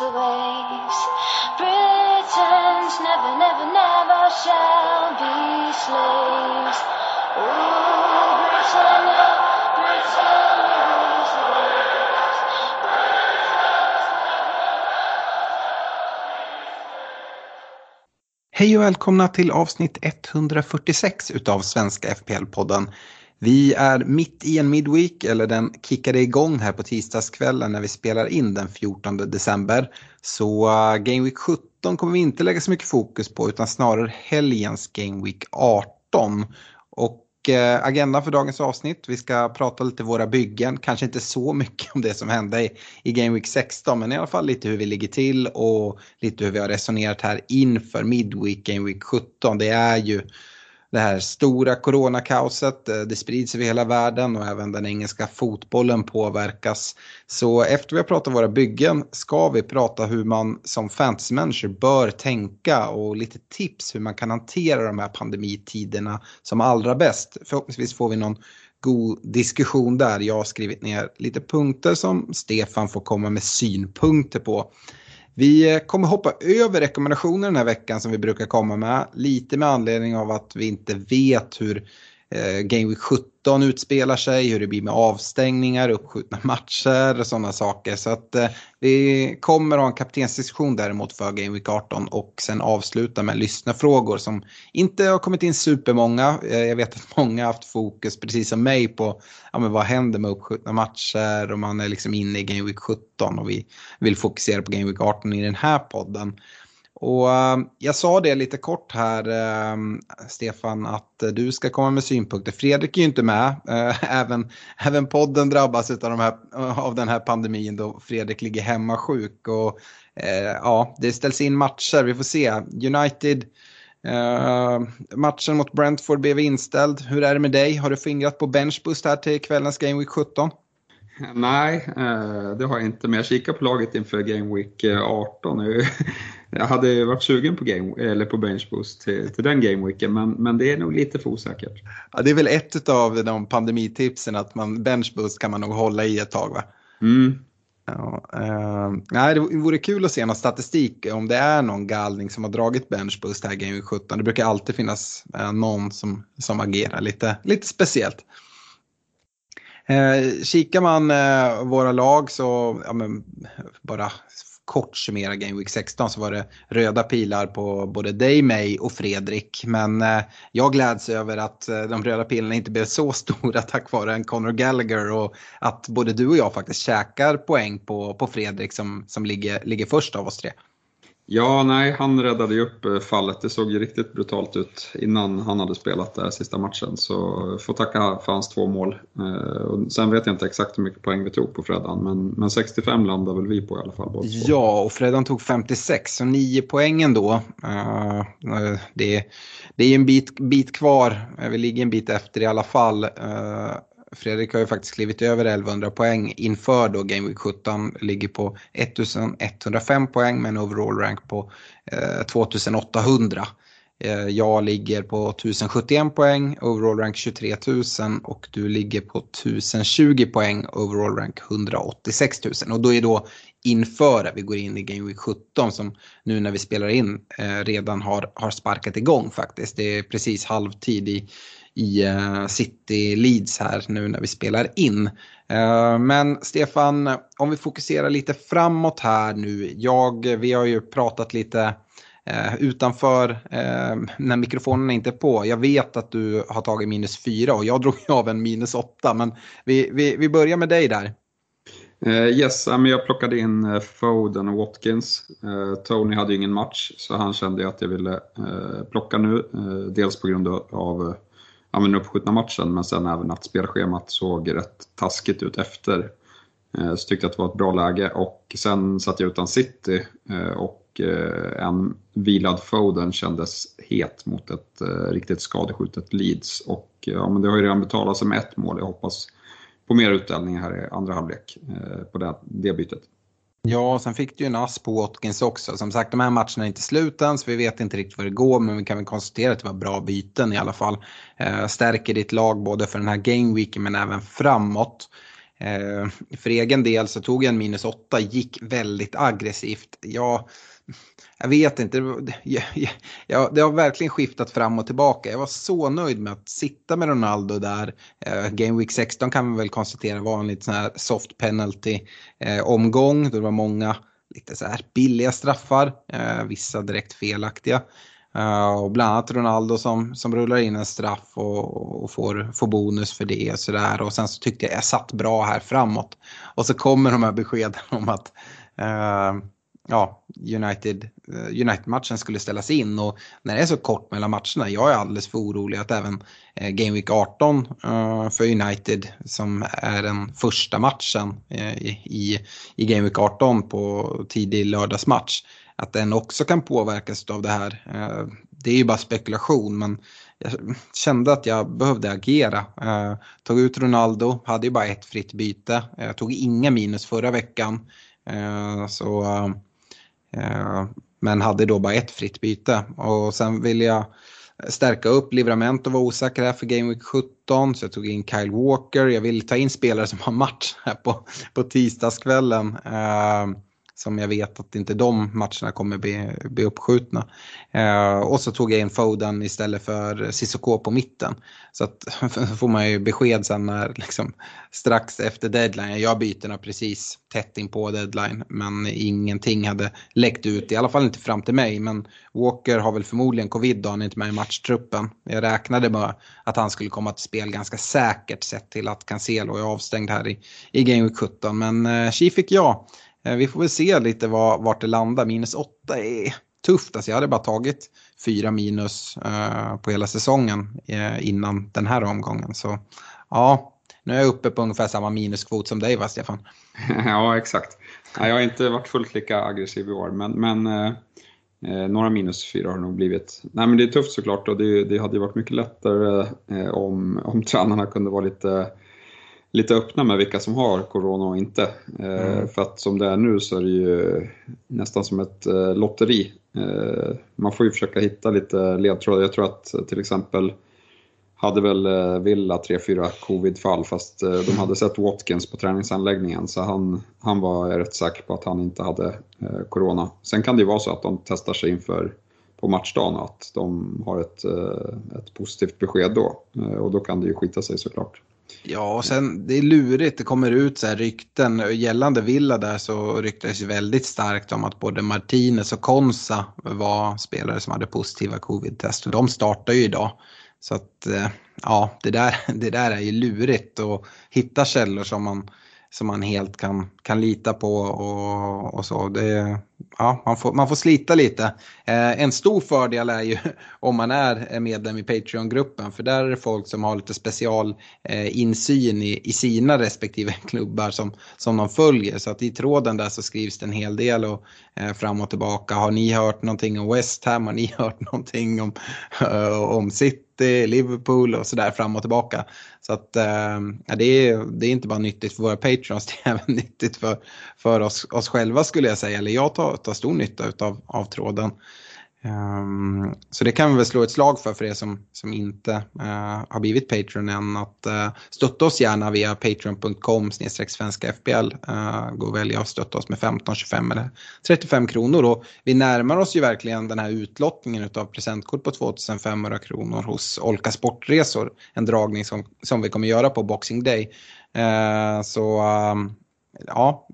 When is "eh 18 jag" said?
134.84-136.66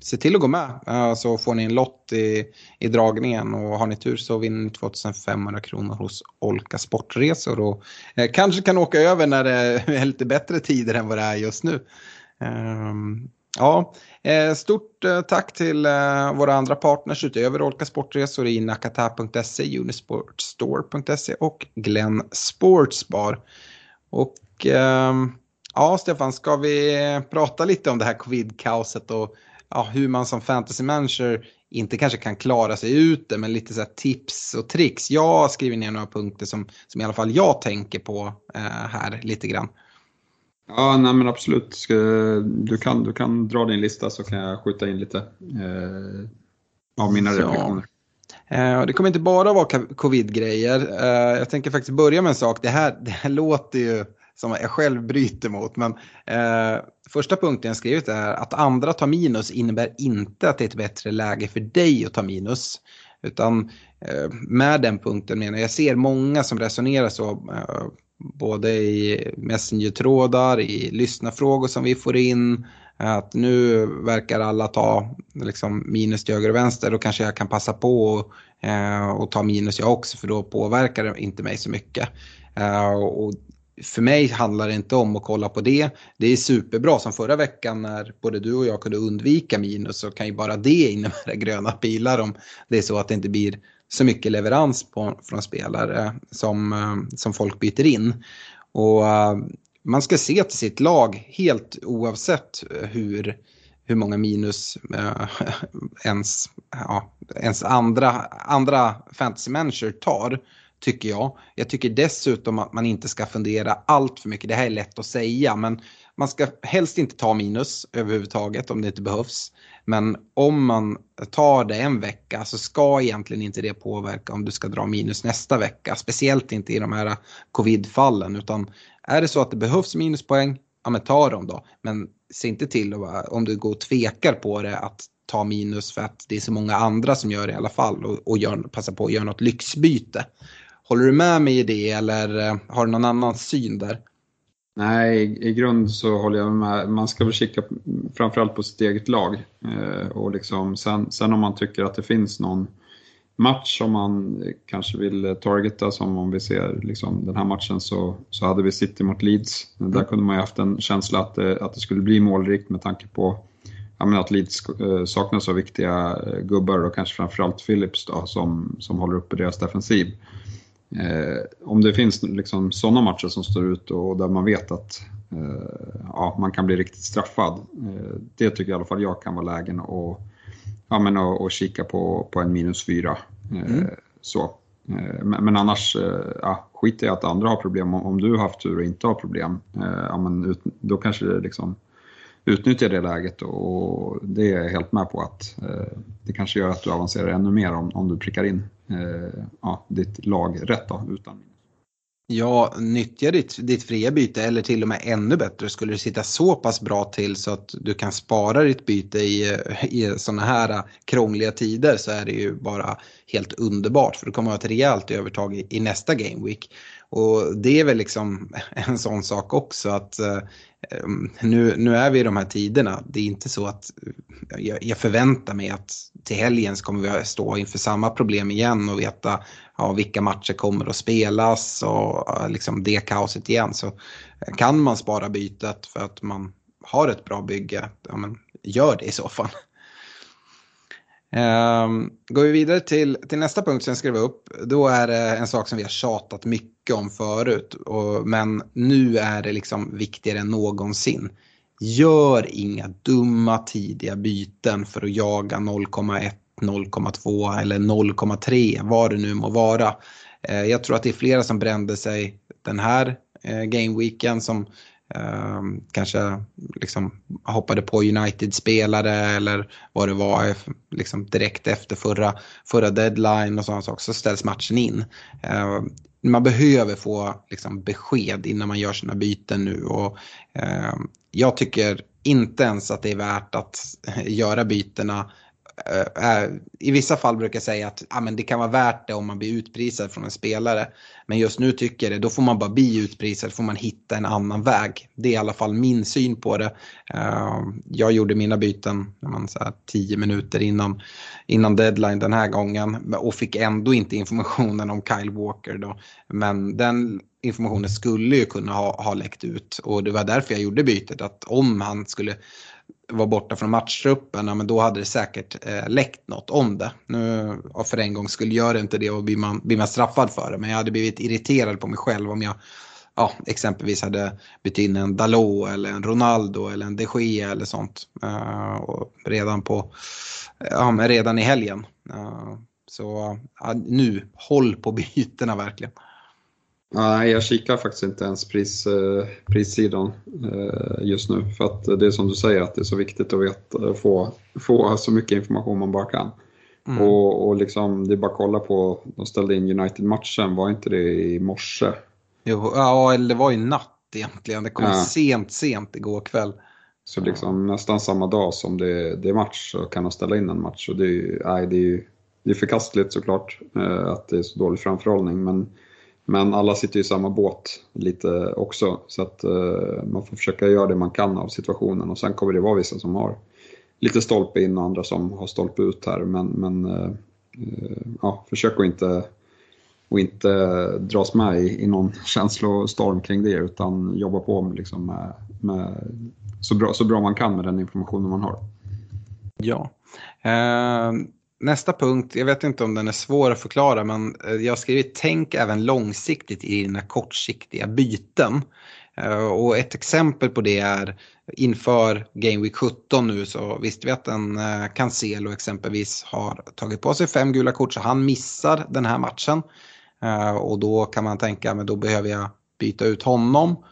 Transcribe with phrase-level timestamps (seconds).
[0.00, 0.80] se till att gå med
[1.16, 2.44] så får ni en lott i,
[2.78, 7.82] i dragningen och har ni tur så vinner ni 2500 kronor hos Olka Sportresor och
[8.14, 9.50] eh, kanske kan åka över när det
[9.86, 11.86] är lite bättre tider än vad det är just nu.
[12.40, 15.86] Ehm, ja, eh, stort eh, tack till
[16.34, 23.40] våra andra partners utöver Olka Sportresor i nakata.se, unisportstore.se och Glenn Sportsbar.
[24.10, 25.32] Och ehm,
[25.74, 29.34] Ja, Stefan, ska vi prata lite om det här covid-kaoset och
[29.70, 33.84] ja, hur man som fantasy manager inte kanske kan klara sig ute, men lite så
[33.96, 35.10] tips och tricks.
[35.10, 39.20] Jag skriver ner några punkter som, som i alla fall jag tänker på eh, här
[39.22, 39.68] lite grann.
[40.68, 41.86] Ja, nej men absolut.
[42.44, 47.12] Du, kan, du kan dra din lista så kan jag skjuta in lite eh, av
[47.12, 47.84] mina reflektioner.
[48.48, 50.80] Eh, det kommer inte bara vara covid-grejer.
[51.02, 52.62] Eh, jag tänker faktiskt börja med en sak.
[52.62, 54.04] Det här, det här låter ju
[54.40, 55.76] som jag själv bryter mot.
[55.76, 55.94] Men
[56.26, 60.68] eh, första punkten jag skrivit är att andra tar minus innebär inte att det är
[60.68, 62.80] ett bättre läge för dig att ta minus.
[63.22, 63.70] Utan
[64.00, 67.30] eh, med den punkten menar jag, jag ser många som resonerar så.
[67.30, 67.86] Eh,
[68.34, 72.66] både i Messenger-trådar, i lyssnarfrågor som vi får in.
[72.96, 76.90] Att nu verkar alla ta liksom, minus till höger och vänster.
[76.90, 78.32] Då kanske jag kan passa på och,
[78.68, 82.08] eh, och ta minus jag också för då påverkar det inte mig så mycket.
[82.60, 83.34] Uh, och
[83.82, 85.90] för mig handlar det inte om att kolla på det.
[86.16, 90.10] Det är superbra som förra veckan när både du och jag kunde undvika minus så
[90.10, 92.34] kan ju bara det innebära gröna pilar om
[92.68, 93.58] det är så att det inte blir
[93.88, 98.24] så mycket leverans på, från spelare som, eh, som folk byter in.
[98.72, 99.36] Och eh,
[99.82, 103.36] man ska se till sitt lag helt oavsett hur,
[103.84, 105.28] hur många minus uh,
[106.04, 110.40] ens, ja, ens andra, andra fantasy manager tar
[110.80, 111.36] tycker jag.
[111.54, 114.48] Jag tycker dessutom att man inte ska fundera allt för mycket.
[114.48, 115.80] Det här är lätt att säga, men
[116.16, 119.52] man ska helst inte ta minus överhuvudtaget om det inte behövs.
[119.84, 120.96] Men om man
[121.30, 125.24] tar det en vecka så ska egentligen inte det påverka om du ska dra minus
[125.24, 125.96] nästa vecka.
[125.96, 127.16] Speciellt inte i de här
[127.52, 128.70] covidfallen, Utan
[129.02, 131.64] är det så att det behövs minuspoäng, ja men ta dem då.
[131.82, 135.92] Men se inte till att, om du går och tvekar på det att ta minus
[135.92, 138.38] för att det är så många andra som gör det i alla fall och, och
[138.38, 140.26] gör, passa på att göra något lyxbyte.
[140.90, 144.00] Håller du med mig i det eller eh, har du någon annan syn där?
[144.76, 146.88] Nej, i, grund så håller jag med.
[146.88, 147.62] Man ska väl kika
[148.14, 149.34] framförallt på sitt eget lag.
[149.64, 152.66] Eh, och liksom, sen, sen om man tycker att det finns någon
[153.36, 158.16] match som man kanske vill targeta, som om vi ser liksom, den här matchen så,
[158.30, 159.66] så hade vi City mot Leeds.
[159.80, 159.92] Mm.
[159.92, 162.82] Där kunde man ju haft en känsla att det, att det skulle bli målrikt med
[162.82, 163.38] tanke på
[163.98, 168.76] ja, att Leeds eh, saknas av viktiga eh, gubbar och kanske framförallt Phillips då, som,
[168.78, 170.16] som håller uppe deras defensiv.
[170.96, 175.02] Eh, om det finns liksom sådana matcher som står ut och där man vet att
[175.30, 177.52] eh, ja, man kan bli riktigt straffad.
[177.58, 180.20] Eh, det tycker i alla fall jag kan vara lägen att
[180.90, 183.18] ja, men, och, och kika på, på en minus fyra.
[183.52, 183.86] Eh, mm.
[184.20, 184.42] så.
[184.88, 187.94] Eh, men, men, annars, eh, ja, skit i att andra har problem.
[187.94, 189.60] Om, om du har haft tur och inte har problem,
[190.08, 191.74] ja, men ut, då kanske det liksom
[192.44, 196.68] utnyttja det läget och det är jag helt med på att eh, det kanske gör
[196.68, 200.88] att du avancerar ännu mer om, om du prickar in eh, ja, ditt lag rätt
[200.88, 201.42] då, utan
[202.32, 206.22] Ja, nyttja ditt, ditt fria byte eller till och med ännu bättre skulle det sitta
[206.22, 210.82] så pass bra till så att du kan spara ditt byte i, i sådana här
[211.04, 212.96] krångliga tider så är det ju bara
[213.32, 216.70] helt underbart för du kommer ha ett rejält övertag i, i nästa game week.
[217.08, 220.38] Och det är väl liksom en sån sak också att eh,
[220.88, 223.02] Ehm, nu, nu är vi i de här tiderna.
[223.06, 223.90] Det är inte så att
[224.58, 225.92] jag, jag förväntar mig att
[226.24, 229.40] till helgen så kommer vi stå inför samma problem igen och veta
[229.78, 233.74] ja, vilka matcher kommer att spelas och liksom det kaoset igen.
[233.74, 233.92] Så
[234.56, 236.52] kan man spara bytet för att man
[236.84, 239.50] har ett bra bygge, ja, men gör det i så fall.
[241.36, 245.36] Um, går vi vidare till, till nästa punkt som jag skrev upp, då är det
[245.36, 247.74] en sak som vi har tjatat mycket om förut.
[247.74, 251.30] Och, men nu är det liksom viktigare än någonsin.
[251.80, 256.30] Gör inga dumma tidiga byten för att jaga 0,1,
[256.60, 259.94] 0,2 eller 0,3, vad det nu må vara.
[260.42, 264.40] Eh, jag tror att det är flera som brände sig den här eh, uh, gameweeken
[264.40, 264.66] som
[265.14, 266.44] eh, kanske
[266.80, 270.56] liksom hoppade på United-spelare eller vad det var eh,
[270.90, 272.34] liksom direkt efter förra,
[272.66, 275.04] förra deadline och sådana saker så ställs matchen in.
[275.42, 275.80] Eh,
[276.22, 279.84] man behöver få liksom, besked innan man gör sina byten nu.
[279.84, 280.16] Och
[280.54, 280.94] eh,
[281.30, 285.30] jag tycker inte ens att det är värt att eh, göra bytena
[285.86, 289.06] Eh, eh, I vissa fall brukar jag säga att ah, men det kan vara värt
[289.06, 290.88] det om man blir utprisad från en spelare.
[291.26, 294.16] Men just nu tycker jag det, då får man bara bli utprisad, får man hitta
[294.16, 295.08] en annan väg.
[295.14, 296.74] Det är i alla fall min syn på det.
[297.14, 301.02] Eh, jag gjorde mina byten när man, så här, tio minuter innan,
[301.46, 305.78] innan deadline den här gången och fick ändå inte informationen om Kyle Walker.
[305.78, 305.98] Då.
[306.28, 310.62] Men den informationen skulle ju kunna ha, ha läckt ut och det var därför jag
[310.62, 311.20] gjorde bytet.
[311.20, 312.36] Att om han skulle
[313.08, 316.92] var borta från matchtruppen, ja, men då hade det säkert eh, läckt något om det.
[317.06, 319.88] Nu, ja, för en gång skulle gör det inte det och blir man, blir man
[319.88, 320.58] straffad för det.
[320.58, 322.54] Men jag hade blivit irriterad på mig själv om jag
[323.14, 327.64] ja, exempelvis hade bytt in en Dalot eller en Ronaldo eller en de Gea eller
[327.64, 328.02] sånt.
[328.22, 329.92] Eh, och redan, på,
[330.70, 331.86] ja, men redan i helgen.
[332.10, 332.54] Eh,
[332.90, 335.92] så ja, nu, håll på bytena verkligen.
[336.94, 340.12] Nej, jag kikar faktiskt inte ens pris, eh, prissidan
[340.52, 341.44] eh, just nu.
[341.58, 344.32] För att det är som du säger, att det är så viktigt att veta, få,
[344.60, 346.30] få så mycket information man bara kan.
[346.88, 347.02] Mm.
[347.02, 350.90] Och, och liksom, det är bara att kolla på, de ställde in United-matchen, var inte
[350.90, 351.92] det i morse?
[352.44, 354.64] Jo, ja, eller det var i natt egentligen.
[354.64, 355.04] Det kom ja.
[355.04, 356.52] sent, sent igår kväll.
[357.04, 360.50] Så liksom nästan samma dag som det, det är match så kan de ställa in
[360.50, 360.88] en match.
[360.88, 362.02] Och det är, nej, det är,
[362.42, 365.44] det är förkastligt såklart eh, att det är så dålig framförhållning.
[365.44, 365.68] Men
[366.24, 370.86] men alla sitter i samma båt lite också så att eh, man får försöka göra
[370.86, 373.34] det man kan av situationen och sen kommer det vara vissa som har
[374.00, 377.10] lite stolpe in och andra som har stolpe ut här men, men eh,
[377.58, 379.24] eh, ja, försök att inte,
[380.08, 380.48] att inte
[380.98, 385.96] dras med i, i någon känslostorm kring det utan jobba på liksom med, med,
[386.60, 388.58] så, bra, så bra man kan med den informationen man har.
[389.56, 389.90] Ja.
[390.46, 394.72] Uh nästa punkt, jag vet inte om den är svår att förklara men eh, jag
[394.72, 398.62] har skrivit tänk även långsiktigt i dina kortsiktiga byten.
[399.16, 401.16] Eh, och ett exempel på det är
[401.52, 407.00] inför Game Week 17 nu så visste vi att en eh, Cancelo exempelvis har tagit
[407.00, 409.62] på sig fem gula kort så han missar den här matchen.
[410.60, 412.48] Och då kan man tänka men då behöver jag
[412.78, 413.84] byta ut honom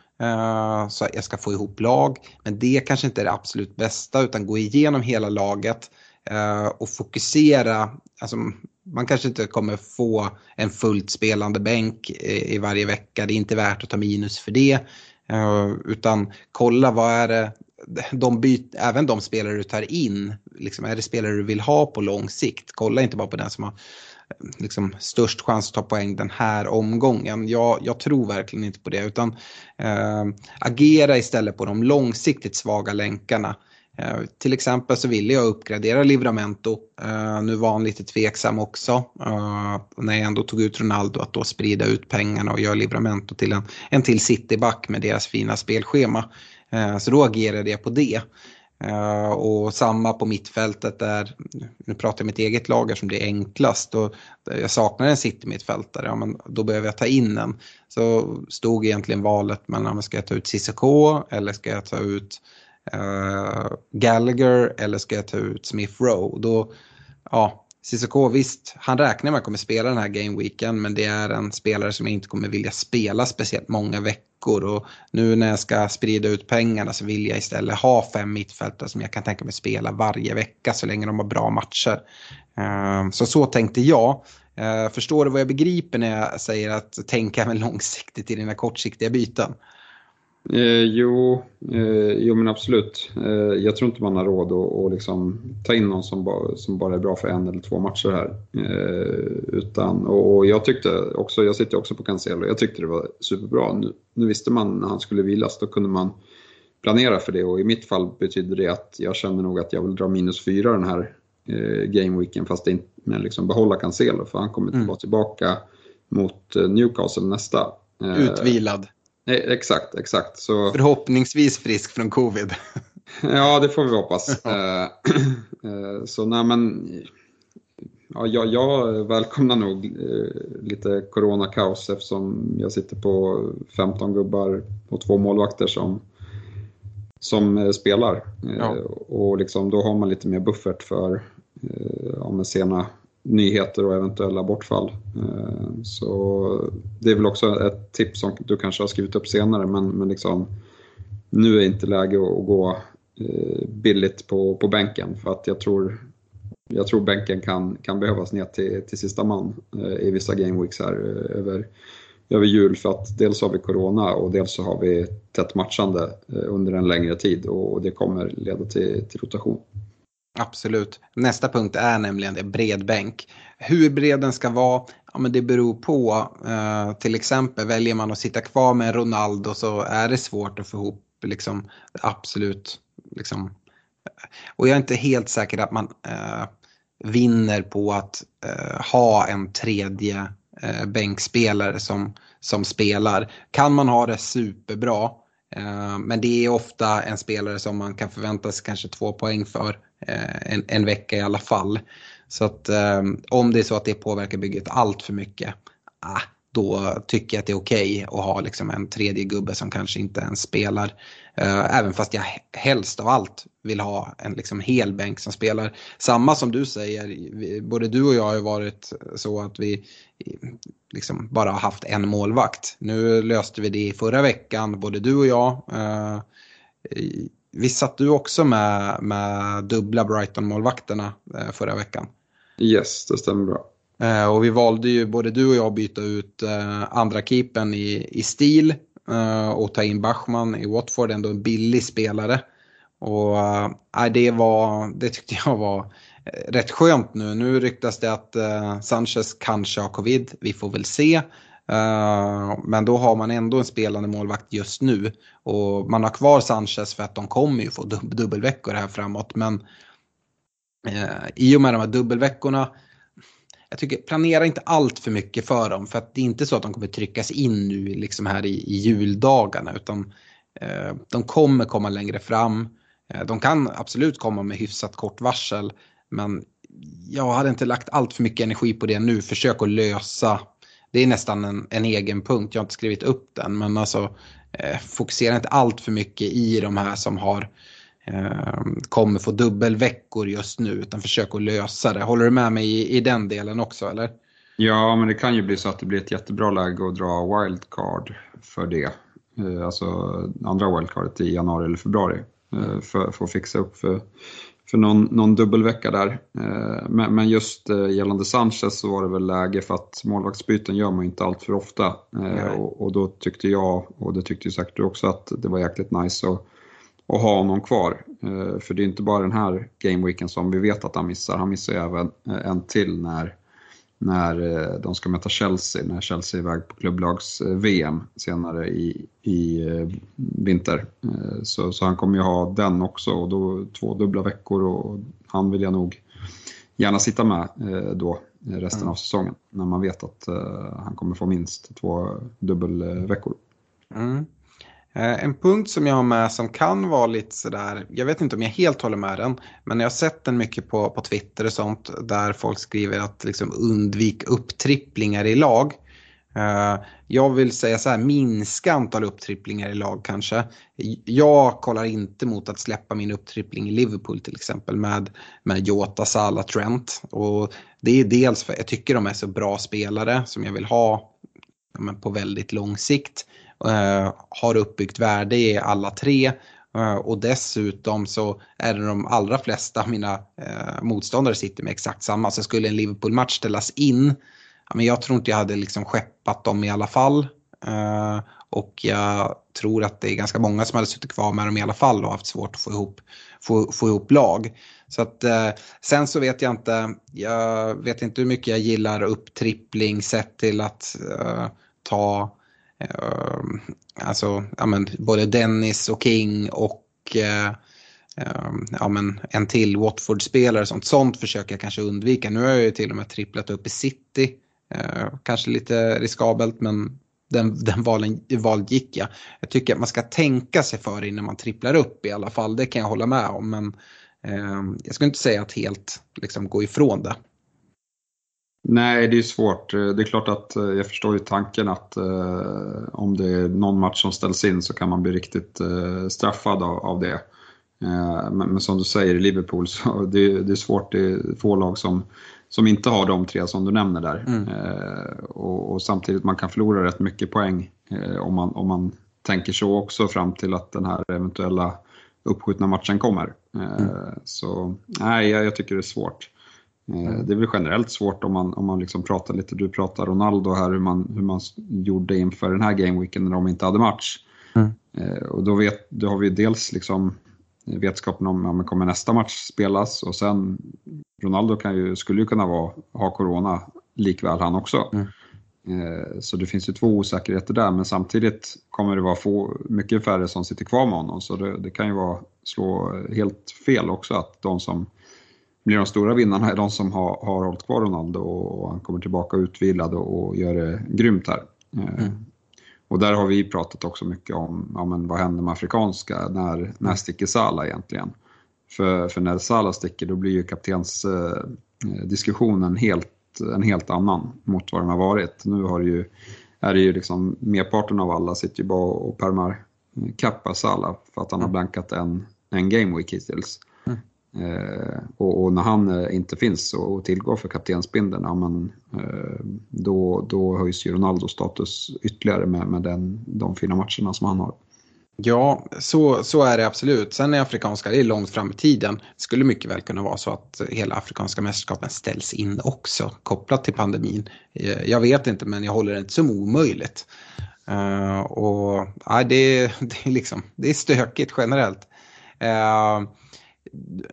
[0.90, 2.16] så jag ska få ihop lag.
[2.44, 5.90] Men det kanske inte är det absolut bästa utan gå igenom hela laget
[6.30, 7.90] Eh, och fokusera.
[8.20, 8.36] Alltså,
[8.94, 13.26] man kanske inte kommer få en fullt spelande bänk i varje vecka.
[13.26, 14.78] Det är inte värt att ta minus för det.
[15.28, 17.52] Eh, utan kolla vad är det,
[18.12, 21.86] de byt, även de spelare du tar in, liksom, är det spelare du vill ha
[21.86, 22.70] på lång sikt?
[22.74, 23.74] Kolla inte bara på den som har
[24.58, 27.48] liksom, störst chans att ta poäng den här omgången.
[27.48, 29.36] Jag, jag tror verkligen inte på det utan
[29.76, 30.24] äh,
[30.60, 33.56] agera istället på de långsiktigt svaga länkarna.
[33.98, 36.78] Eh, till exempel så ville jag uppgradera Livramento.
[37.02, 38.92] Eh, nu var han lite tveksam också.
[39.20, 43.34] Eh, när jag ändå tog ut Ronaldo att då sprida ut pengarna och göra Livramento
[43.34, 46.30] till en, en till Cityback med deras fina spelschema.
[46.70, 48.20] Eh, så då agerade jag på det.
[48.84, 51.34] Eh, och samma på mittfältet där,
[51.86, 53.94] nu pratar jag mitt eget lag som det är enklast.
[53.94, 54.14] Och
[54.60, 57.58] jag saknar en City-mittfältare, ja, men då behöver jag ta in en.
[57.88, 62.40] Så stod egentligen valet mellan ska jag ta ut Cissoko eller ska jag ta ut
[62.40, 66.40] uh, Eh, Gallagher eller ska jag ta ut Smith Rowe?
[66.40, 66.72] Då,
[67.30, 71.30] ja, Cissoko visst, han räknar med att kommer spela den här gameweeken men det är
[71.30, 75.58] en spelare som jag inte kommer vilja spela speciellt många veckor och nu när jag
[75.58, 79.44] ska sprida ut pengarna så vill jag istället ha fem mittfältare som jag kan tänka
[79.44, 82.00] mig spela varje vecka så länge de har bra matcher.
[82.58, 84.24] Eh, så så tänkte jag.
[84.56, 88.54] Eh, förstår du vad jag begriper när jag säger att tänka även långsiktigt i dina
[88.54, 89.54] kortsiktiga byten?
[90.52, 93.10] Eh, jo, eh, jo, men absolut.
[93.16, 93.32] Eh,
[93.64, 96.78] jag tror inte man har råd att, att liksom ta in någon som bara, som
[96.78, 98.34] bara är bra för en eller två matcher här.
[98.52, 103.08] Eh, utan, och jag tyckte också, jag sitter också på Cancelo, jag tyckte det var
[103.20, 103.72] superbra.
[103.72, 106.10] Nu, nu visste man när han skulle vilas, då kunde man
[106.82, 109.82] planera för det och i mitt fall betyder det att jag känner nog att jag
[109.82, 111.14] vill dra minus fyra den här
[111.48, 114.86] eh, gameweeken fast inte, men liksom behålla Cancelo för han kommer mm.
[114.86, 115.58] vara tillbaka
[116.08, 117.58] mot eh, Newcastle nästa.
[118.04, 118.26] Eh,
[119.28, 119.52] Utvilad.
[119.52, 120.38] Exakt, exakt.
[120.38, 120.70] Så...
[120.70, 122.54] Förhoppningsvis frisk från covid.
[123.22, 124.44] ja, det får vi hoppas.
[125.64, 126.90] Eh, eh, så nej men,
[128.08, 133.44] ja, jag, jag välkomnar nog eh, lite coronakaos eftersom jag sitter på
[133.76, 136.00] 15 gubbar och två målvakter som,
[137.20, 138.22] som spelar.
[138.58, 138.76] Ja.
[139.08, 141.22] Och liksom, då har man lite mer buffert för
[142.16, 142.86] ja, sena
[143.28, 144.90] nyheter och eventuella bortfall.
[145.16, 149.66] Eh, så det är väl också ett tips som du kanske har skrivit upp senare,
[149.66, 150.46] men, men liksom
[151.30, 152.76] nu är inte läge att gå
[153.20, 155.98] eh, billigt på, på bänken för att jag tror,
[156.68, 160.80] jag tror bänken kan, kan behövas ner till, till sista man eh, i vissa gameweeks
[160.80, 160.92] här
[161.30, 161.66] över,
[162.28, 166.10] över jul för att dels har vi Corona och dels så har vi tätt matchande
[166.26, 169.60] under en längre tid och det kommer leda till, till rotation.
[170.38, 171.00] Absolut.
[171.14, 173.28] Nästa punkt är nämligen det, bredbänk.
[173.58, 176.28] Hur bred den ska vara, ja, men det beror på.
[176.46, 180.66] Eh, till exempel väljer man att sitta kvar med Ronaldo så är det svårt att
[180.66, 181.68] få ihop liksom,
[182.02, 182.80] absolut.
[183.16, 183.54] Liksom.
[184.56, 186.44] Och jag är inte helt säker att man eh,
[187.04, 190.26] vinner på att eh, ha en tredje
[190.62, 193.32] eh, bänkspelare som, som spelar.
[193.50, 195.10] Kan man ha det superbra,
[195.56, 199.46] Eh, men det är ofta en spelare som man kan förvänta sig kanske två poäng
[199.46, 201.80] för eh, en, en vecka i alla fall.
[202.28, 205.54] Så att eh, om det är så att det påverkar bygget allt för mycket,
[206.00, 206.20] ah,
[206.58, 209.70] då tycker jag att det är okej okay att ha liksom en tredje gubbe som
[209.70, 210.94] kanske inte ens spelar.
[211.36, 212.22] Eh, även fast jag
[212.56, 215.76] helst av allt vill ha en liksom hel bänk som spelar.
[215.98, 219.84] Samma som du säger, både du och jag har ju varit så att vi
[220.92, 222.76] liksom bara har haft en målvakt.
[222.78, 225.62] Nu löste vi det i förra veckan, både du och jag.
[225.72, 226.20] Eh,
[227.52, 232.06] Visst satt du också med, med dubbla Brighton-målvakterna eh, förra veckan?
[232.58, 233.64] Yes, det stämmer bra.
[234.02, 237.74] Eh, och vi valde ju både du och jag att byta ut eh, andra keepern
[237.74, 238.74] i, i stil
[239.10, 242.40] eh, och ta in Bachman i Watford, ändå en billig spelare.
[243.00, 245.80] Och äh, det, var, det tyckte jag var
[246.24, 247.34] eh, rätt skönt nu.
[247.34, 251.22] Nu ryktas det att äh, Sanchez kanske har covid, vi får väl se.
[251.72, 255.12] Uh, men då har man ändå en spelande målvakt just nu.
[255.42, 259.34] Och man har kvar Sanchez för att de kommer ju få dub dubbelveckor här framåt.
[259.34, 259.54] Men
[260.88, 262.68] uh, i och med de här dubbelveckorna,
[263.70, 265.86] jag tycker planera inte allt för mycket för dem.
[265.86, 268.54] För att det är inte så att de kommer tryckas in nu liksom här i,
[268.54, 269.72] i juldagarna.
[269.74, 270.12] Utan
[270.60, 272.68] eh, de kommer komma längre fram.
[273.14, 275.72] Eh, de kan absolut komma med hyfsat kort varsel.
[276.10, 276.44] Men
[277.08, 279.22] jag hade inte lagt allt för mycket energi på det nu.
[279.22, 280.40] Försök att lösa
[280.90, 283.58] det är nästan en, en, egen punkt, jag har inte skrivit upp den.
[283.58, 284.16] Men alltså
[284.52, 287.48] eh, fokusera inte allt för mycket i de här som har eh,
[288.88, 290.70] kommer få dubbelveckor just nu.
[290.70, 292.02] Utan försök att lösa det.
[292.02, 294.10] Håller du med mig i, i den delen också eller?
[294.56, 297.42] Ja, men det kan ju bli så att det blir ett jättebra läge att dra
[297.42, 298.92] wildcard för det.
[299.38, 299.86] Eh, alltså
[300.44, 302.20] andra wildcardet i januari eller februari.
[302.52, 304.00] Eh, för, för att fixa upp för
[304.70, 306.20] för någon, någon dubbelvecka där.
[306.38, 310.90] Eh, men just eh, gällande Sanchez så var det väl läge för att målvaktsbyten gör
[310.90, 311.96] man inte allt för ofta.
[312.56, 315.58] Och, och, då tyckte jag, och det tyckte ju säkert du också, att det var
[315.58, 316.46] jäkligt nice att,
[317.08, 318.04] att ha honom kvar.
[318.60, 321.48] För det är inte bara den här gameweeken som vi vet att han missar, han
[321.48, 323.34] missar ju även en till när
[323.98, 329.68] när eh, de ska möta Chelsea, när Chelsea är iväg på klubblags-VM senare i, i
[329.68, 330.86] eh, vinter.
[331.02, 334.98] Eh, så, så han kommer ju ha den också och då två dubbla veckor och
[335.26, 336.02] han vill jag nog
[336.76, 337.48] gärna sitta med
[337.94, 338.90] då resten mm.
[338.90, 340.24] av säsongen när man vet att
[340.76, 343.34] han kommer få minst två dubbelveckor.
[343.94, 344.26] Mm.
[344.98, 348.36] Eh, en punkt som jag har med som kan vara lite sådär, jag vet inte
[348.36, 351.44] om jag helt håller med den, men jag har sett den mycket på, på Twitter
[351.44, 355.72] och sånt där folk skriver att liksom undvik upptripplingar i lag.
[356.36, 360.44] Eh, jag vill säga så här, minska antal upptripplingar i lag kanske.
[361.04, 365.10] Jag kollar inte mot att släppa min upptrippling i Liverpool till exempel med,
[365.42, 367.02] med Jota, Salah, Trent.
[367.10, 370.52] Och det är dels för att jag tycker de är så bra spelare som jag
[370.52, 371.14] vill ha
[371.78, 373.24] ja, på väldigt lång sikt.
[373.64, 376.32] Eh, har uppbyggt värde i alla tre.
[376.76, 381.70] Eh, och dessutom så är det de allra flesta av mina eh, motståndare sitter med
[381.70, 382.30] exakt samma.
[382.30, 384.14] Så skulle en Liverpool-match ställas in,
[384.68, 387.28] ja, men jag tror inte jag hade liksom skeppat dem i alla fall.
[388.50, 391.62] och jag tror att det är ganska många som hade suttit kvar med dem i
[391.62, 393.00] alla fall och haft svårt att få ihop,
[393.42, 394.52] få, få ihop lag.
[394.88, 395.24] Så att,
[395.80, 400.60] sen så vet jag inte, jag vet inte hur mycket jag gillar upptrippling sett till
[400.60, 400.96] att
[401.82, 402.37] ta
[402.80, 403.60] Ehm,
[403.94, 406.84] alltså, ja, men, både Dennis och King och
[407.16, 407.46] eh,
[408.16, 410.66] ehm, ja, men, en till Watford-spelare.
[410.66, 412.30] Sånt, sånt försöker jag kanske undvika.
[412.30, 414.34] Nu har jag ju till och med tripplat upp i City.
[414.74, 416.98] Eh, kanske lite riskabelt men
[417.30, 419.08] den, den valen, val gick jag.
[419.40, 422.56] Jag tycker att man ska tänka sig för innan man tripplar upp i alla fall.
[422.56, 423.50] Det kan jag hålla med om.
[423.50, 423.76] Men
[424.26, 427.16] ehm, jag skulle inte säga att helt liksom, gå ifrån det.
[428.62, 429.70] Nej, det är svårt.
[429.70, 433.78] Det är klart att eh, jag förstår ju tanken att eh, om det är någon
[433.78, 437.20] match som ställs in så kan man bli riktigt eh, straffad av, av det.
[437.84, 440.92] Eh, men, men, som du säger i Liverpool så det, det är svårt.
[440.92, 442.02] Det är få lag som,
[442.48, 444.24] som inte har de tre som du nämner där.
[444.26, 444.48] Mm.
[444.48, 448.92] Eh, och, och, samtidigt man kan förlora rätt mycket poäng eh, om, man, om man
[449.22, 451.74] tänker så också fram till att den här eventuella
[452.22, 453.34] uppskjutna matchen kommer.
[453.54, 453.88] Mm.
[454.24, 456.30] Så nej, jag, jag, tycker det är svårt.
[456.88, 457.26] Mm.
[457.26, 460.52] Det är väl generellt svårt om man, om man liksom pratar lite, du pratar Ronaldo
[460.52, 464.18] här, hur man, hur man gjorde inför den här gameweeken när de inte hade match.
[464.54, 464.72] Mm.
[465.30, 467.14] Och då, vet, då har vi dels liksom
[467.64, 470.58] vetskapen om ja, kommer nästa match spelas och sen
[471.22, 473.60] Ronaldo kan ju, skulle ju kunna vara, ha corona
[473.94, 474.90] likväl han också.
[474.92, 475.06] Mm.
[475.68, 480.04] Eh, så det finns ju två osäkerheter där men samtidigt kommer det vara få, mycket
[480.04, 483.90] färre som sitter kvar med honom så det, det kan ju vara, slå helt fel
[483.90, 484.86] också att de som
[485.68, 489.00] blir de stora vinnarna är de som har, har hållit kvar Ronaldo och han kommer
[489.00, 491.42] tillbaka utvilad och, och gör det grymt här.
[491.76, 492.12] Eh, mm.
[492.88, 496.72] Och där har vi pratat också mycket om ja, men vad händer med afrikanska, när,
[496.78, 498.10] när sticker Salah egentligen?
[498.70, 504.72] För, för när Salah sticker då blir ju kaptensdiskussionen eh, helt, en helt annan mot
[504.72, 505.44] vad den har varit.
[505.44, 506.04] Nu har det ju,
[506.60, 509.64] är det ju liksom, merparten av alla sitter ju bara och pärmar
[510.16, 511.52] kappa Salah för att han har mm.
[511.52, 513.60] blankat en, en game week hittills.
[514.36, 518.72] Eh, och, och, när han eh, inte finns och, och tillgår för kaptensbindeln, ja, men,
[518.92, 524.26] eh, då, då höjs ju Ronaldos status ytterligare med, med den, de fina matcherna som
[524.26, 524.54] han har.
[525.22, 527.14] Ja, så, så är det absolut.
[527.14, 528.94] Sen är afrikanska, det är långt fram i tiden.
[528.94, 533.64] Det skulle mycket väl kunna vara så att hela afrikanska mästerskapen ställs in också, kopplat
[533.64, 534.28] till pandemin.
[534.54, 537.06] Eh, jag vet inte, men jag håller det inte som omöjligt.
[537.70, 541.88] Uh, och ja, det, det, är liksom, det är stökigt generellt.
[542.42, 543.08] Uh,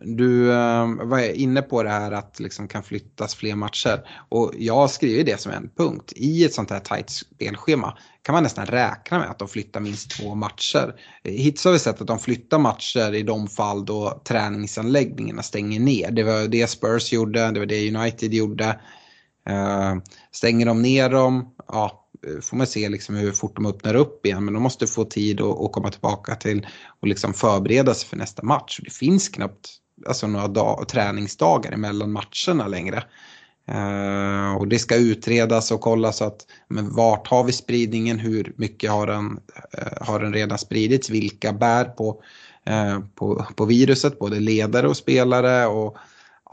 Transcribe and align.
du 0.02 0.52
ehm, 0.52 1.08
var 1.08 1.34
inne 1.34 1.62
på 1.62 1.82
det 1.82 1.90
här 1.90 2.12
att 2.12 2.40
liksom 2.40 2.68
kan 2.68 2.82
flyttas 2.82 3.34
fler 3.34 3.54
matcher. 3.54 4.08
Och 4.28 4.52
jag 4.58 4.90
skriver 4.90 5.24
det 5.24 5.40
som 5.40 5.52
en 5.52 5.70
punkt. 5.76 6.12
I 6.16 6.44
ett 6.44 6.54
sånt 6.54 6.70
här 6.70 6.80
tajt 6.80 7.10
spelschema 7.10 7.98
kan 8.22 8.32
man 8.32 8.42
nästan 8.42 8.66
räkna 8.66 9.18
med 9.18 9.30
att 9.30 9.38
de 9.38 9.48
flyttar 9.48 9.80
minst 9.80 10.10
två 10.10 10.34
matcher. 10.34 10.94
Hittills 11.24 11.64
har 11.64 11.72
vi 11.72 11.78
sett 11.78 12.00
att 12.00 12.06
de 12.06 12.18
flyttar 12.18 12.58
matcher 12.58 13.14
i 13.14 13.22
de 13.22 13.48
fall 13.48 13.84
då 13.84 14.22
träningsanläggningarna 14.24 15.42
stänger 15.42 15.80
ner. 15.80 16.10
Det 16.10 16.22
var 16.22 16.48
det 16.48 16.66
Spurs 16.66 17.12
gjorde, 17.12 17.50
det 17.50 17.58
var 17.58 17.66
det 17.66 17.96
United 17.96 18.34
gjorde. 18.34 18.80
Ehm, 19.48 20.02
stänger 20.32 20.66
de 20.66 20.82
ner 20.82 21.10
dem, 21.10 21.54
ja 21.68 22.05
Eh, 22.26 22.40
får 22.40 22.56
man 22.56 22.66
se 22.66 22.88
liksom 22.88 23.14
hur 23.14 23.32
fort 23.32 23.56
de 23.56 23.66
öppnar 23.66 23.94
upp 23.94 24.26
igen. 24.26 24.44
Men 24.44 24.54
de 24.54 24.62
måste 24.62 24.86
få 24.86 25.04
tid 25.04 25.40
att, 25.40 25.60
att 25.60 25.72
komma 25.72 25.90
tillbaka 25.90 26.34
till 26.34 26.66
och 27.00 27.08
liksom 27.08 27.34
förbereda 27.34 27.94
sig 27.94 28.08
för 28.08 28.16
nästa 28.16 28.42
match. 28.42 28.80
Det 28.84 28.92
finns 28.92 29.28
knappt 29.28 29.68
alltså 30.06 30.26
några 30.26 30.48
dag, 30.48 30.88
träningsdagar 30.88 31.76
mellan 31.76 32.12
matcherna 32.12 32.68
längre. 32.68 33.04
Uh, 33.70 34.56
och 34.56 34.68
det 34.68 34.78
ska 34.78 34.96
utredas 34.96 35.70
och 35.70 35.80
kollas 35.80 36.22
att 36.22 36.46
men 36.68 36.94
vart 36.94 37.26
har 37.26 37.44
vi 37.44 37.52
spridningen, 37.52 38.18
hur 38.18 38.52
mycket 38.56 38.90
har 38.90 39.06
den, 39.06 39.26
uh, 39.78 40.06
har 40.06 40.20
den 40.20 40.32
redan 40.32 40.58
spridits, 40.58 41.10
vilka 41.10 41.52
bär 41.52 41.84
på, 41.84 42.22
uh, 42.70 43.00
på, 43.14 43.46
på 43.56 43.64
viruset, 43.64 44.18
både 44.18 44.40
ledare 44.40 44.88
och 44.88 44.96
spelare. 44.96 45.66
Och, 45.66 45.96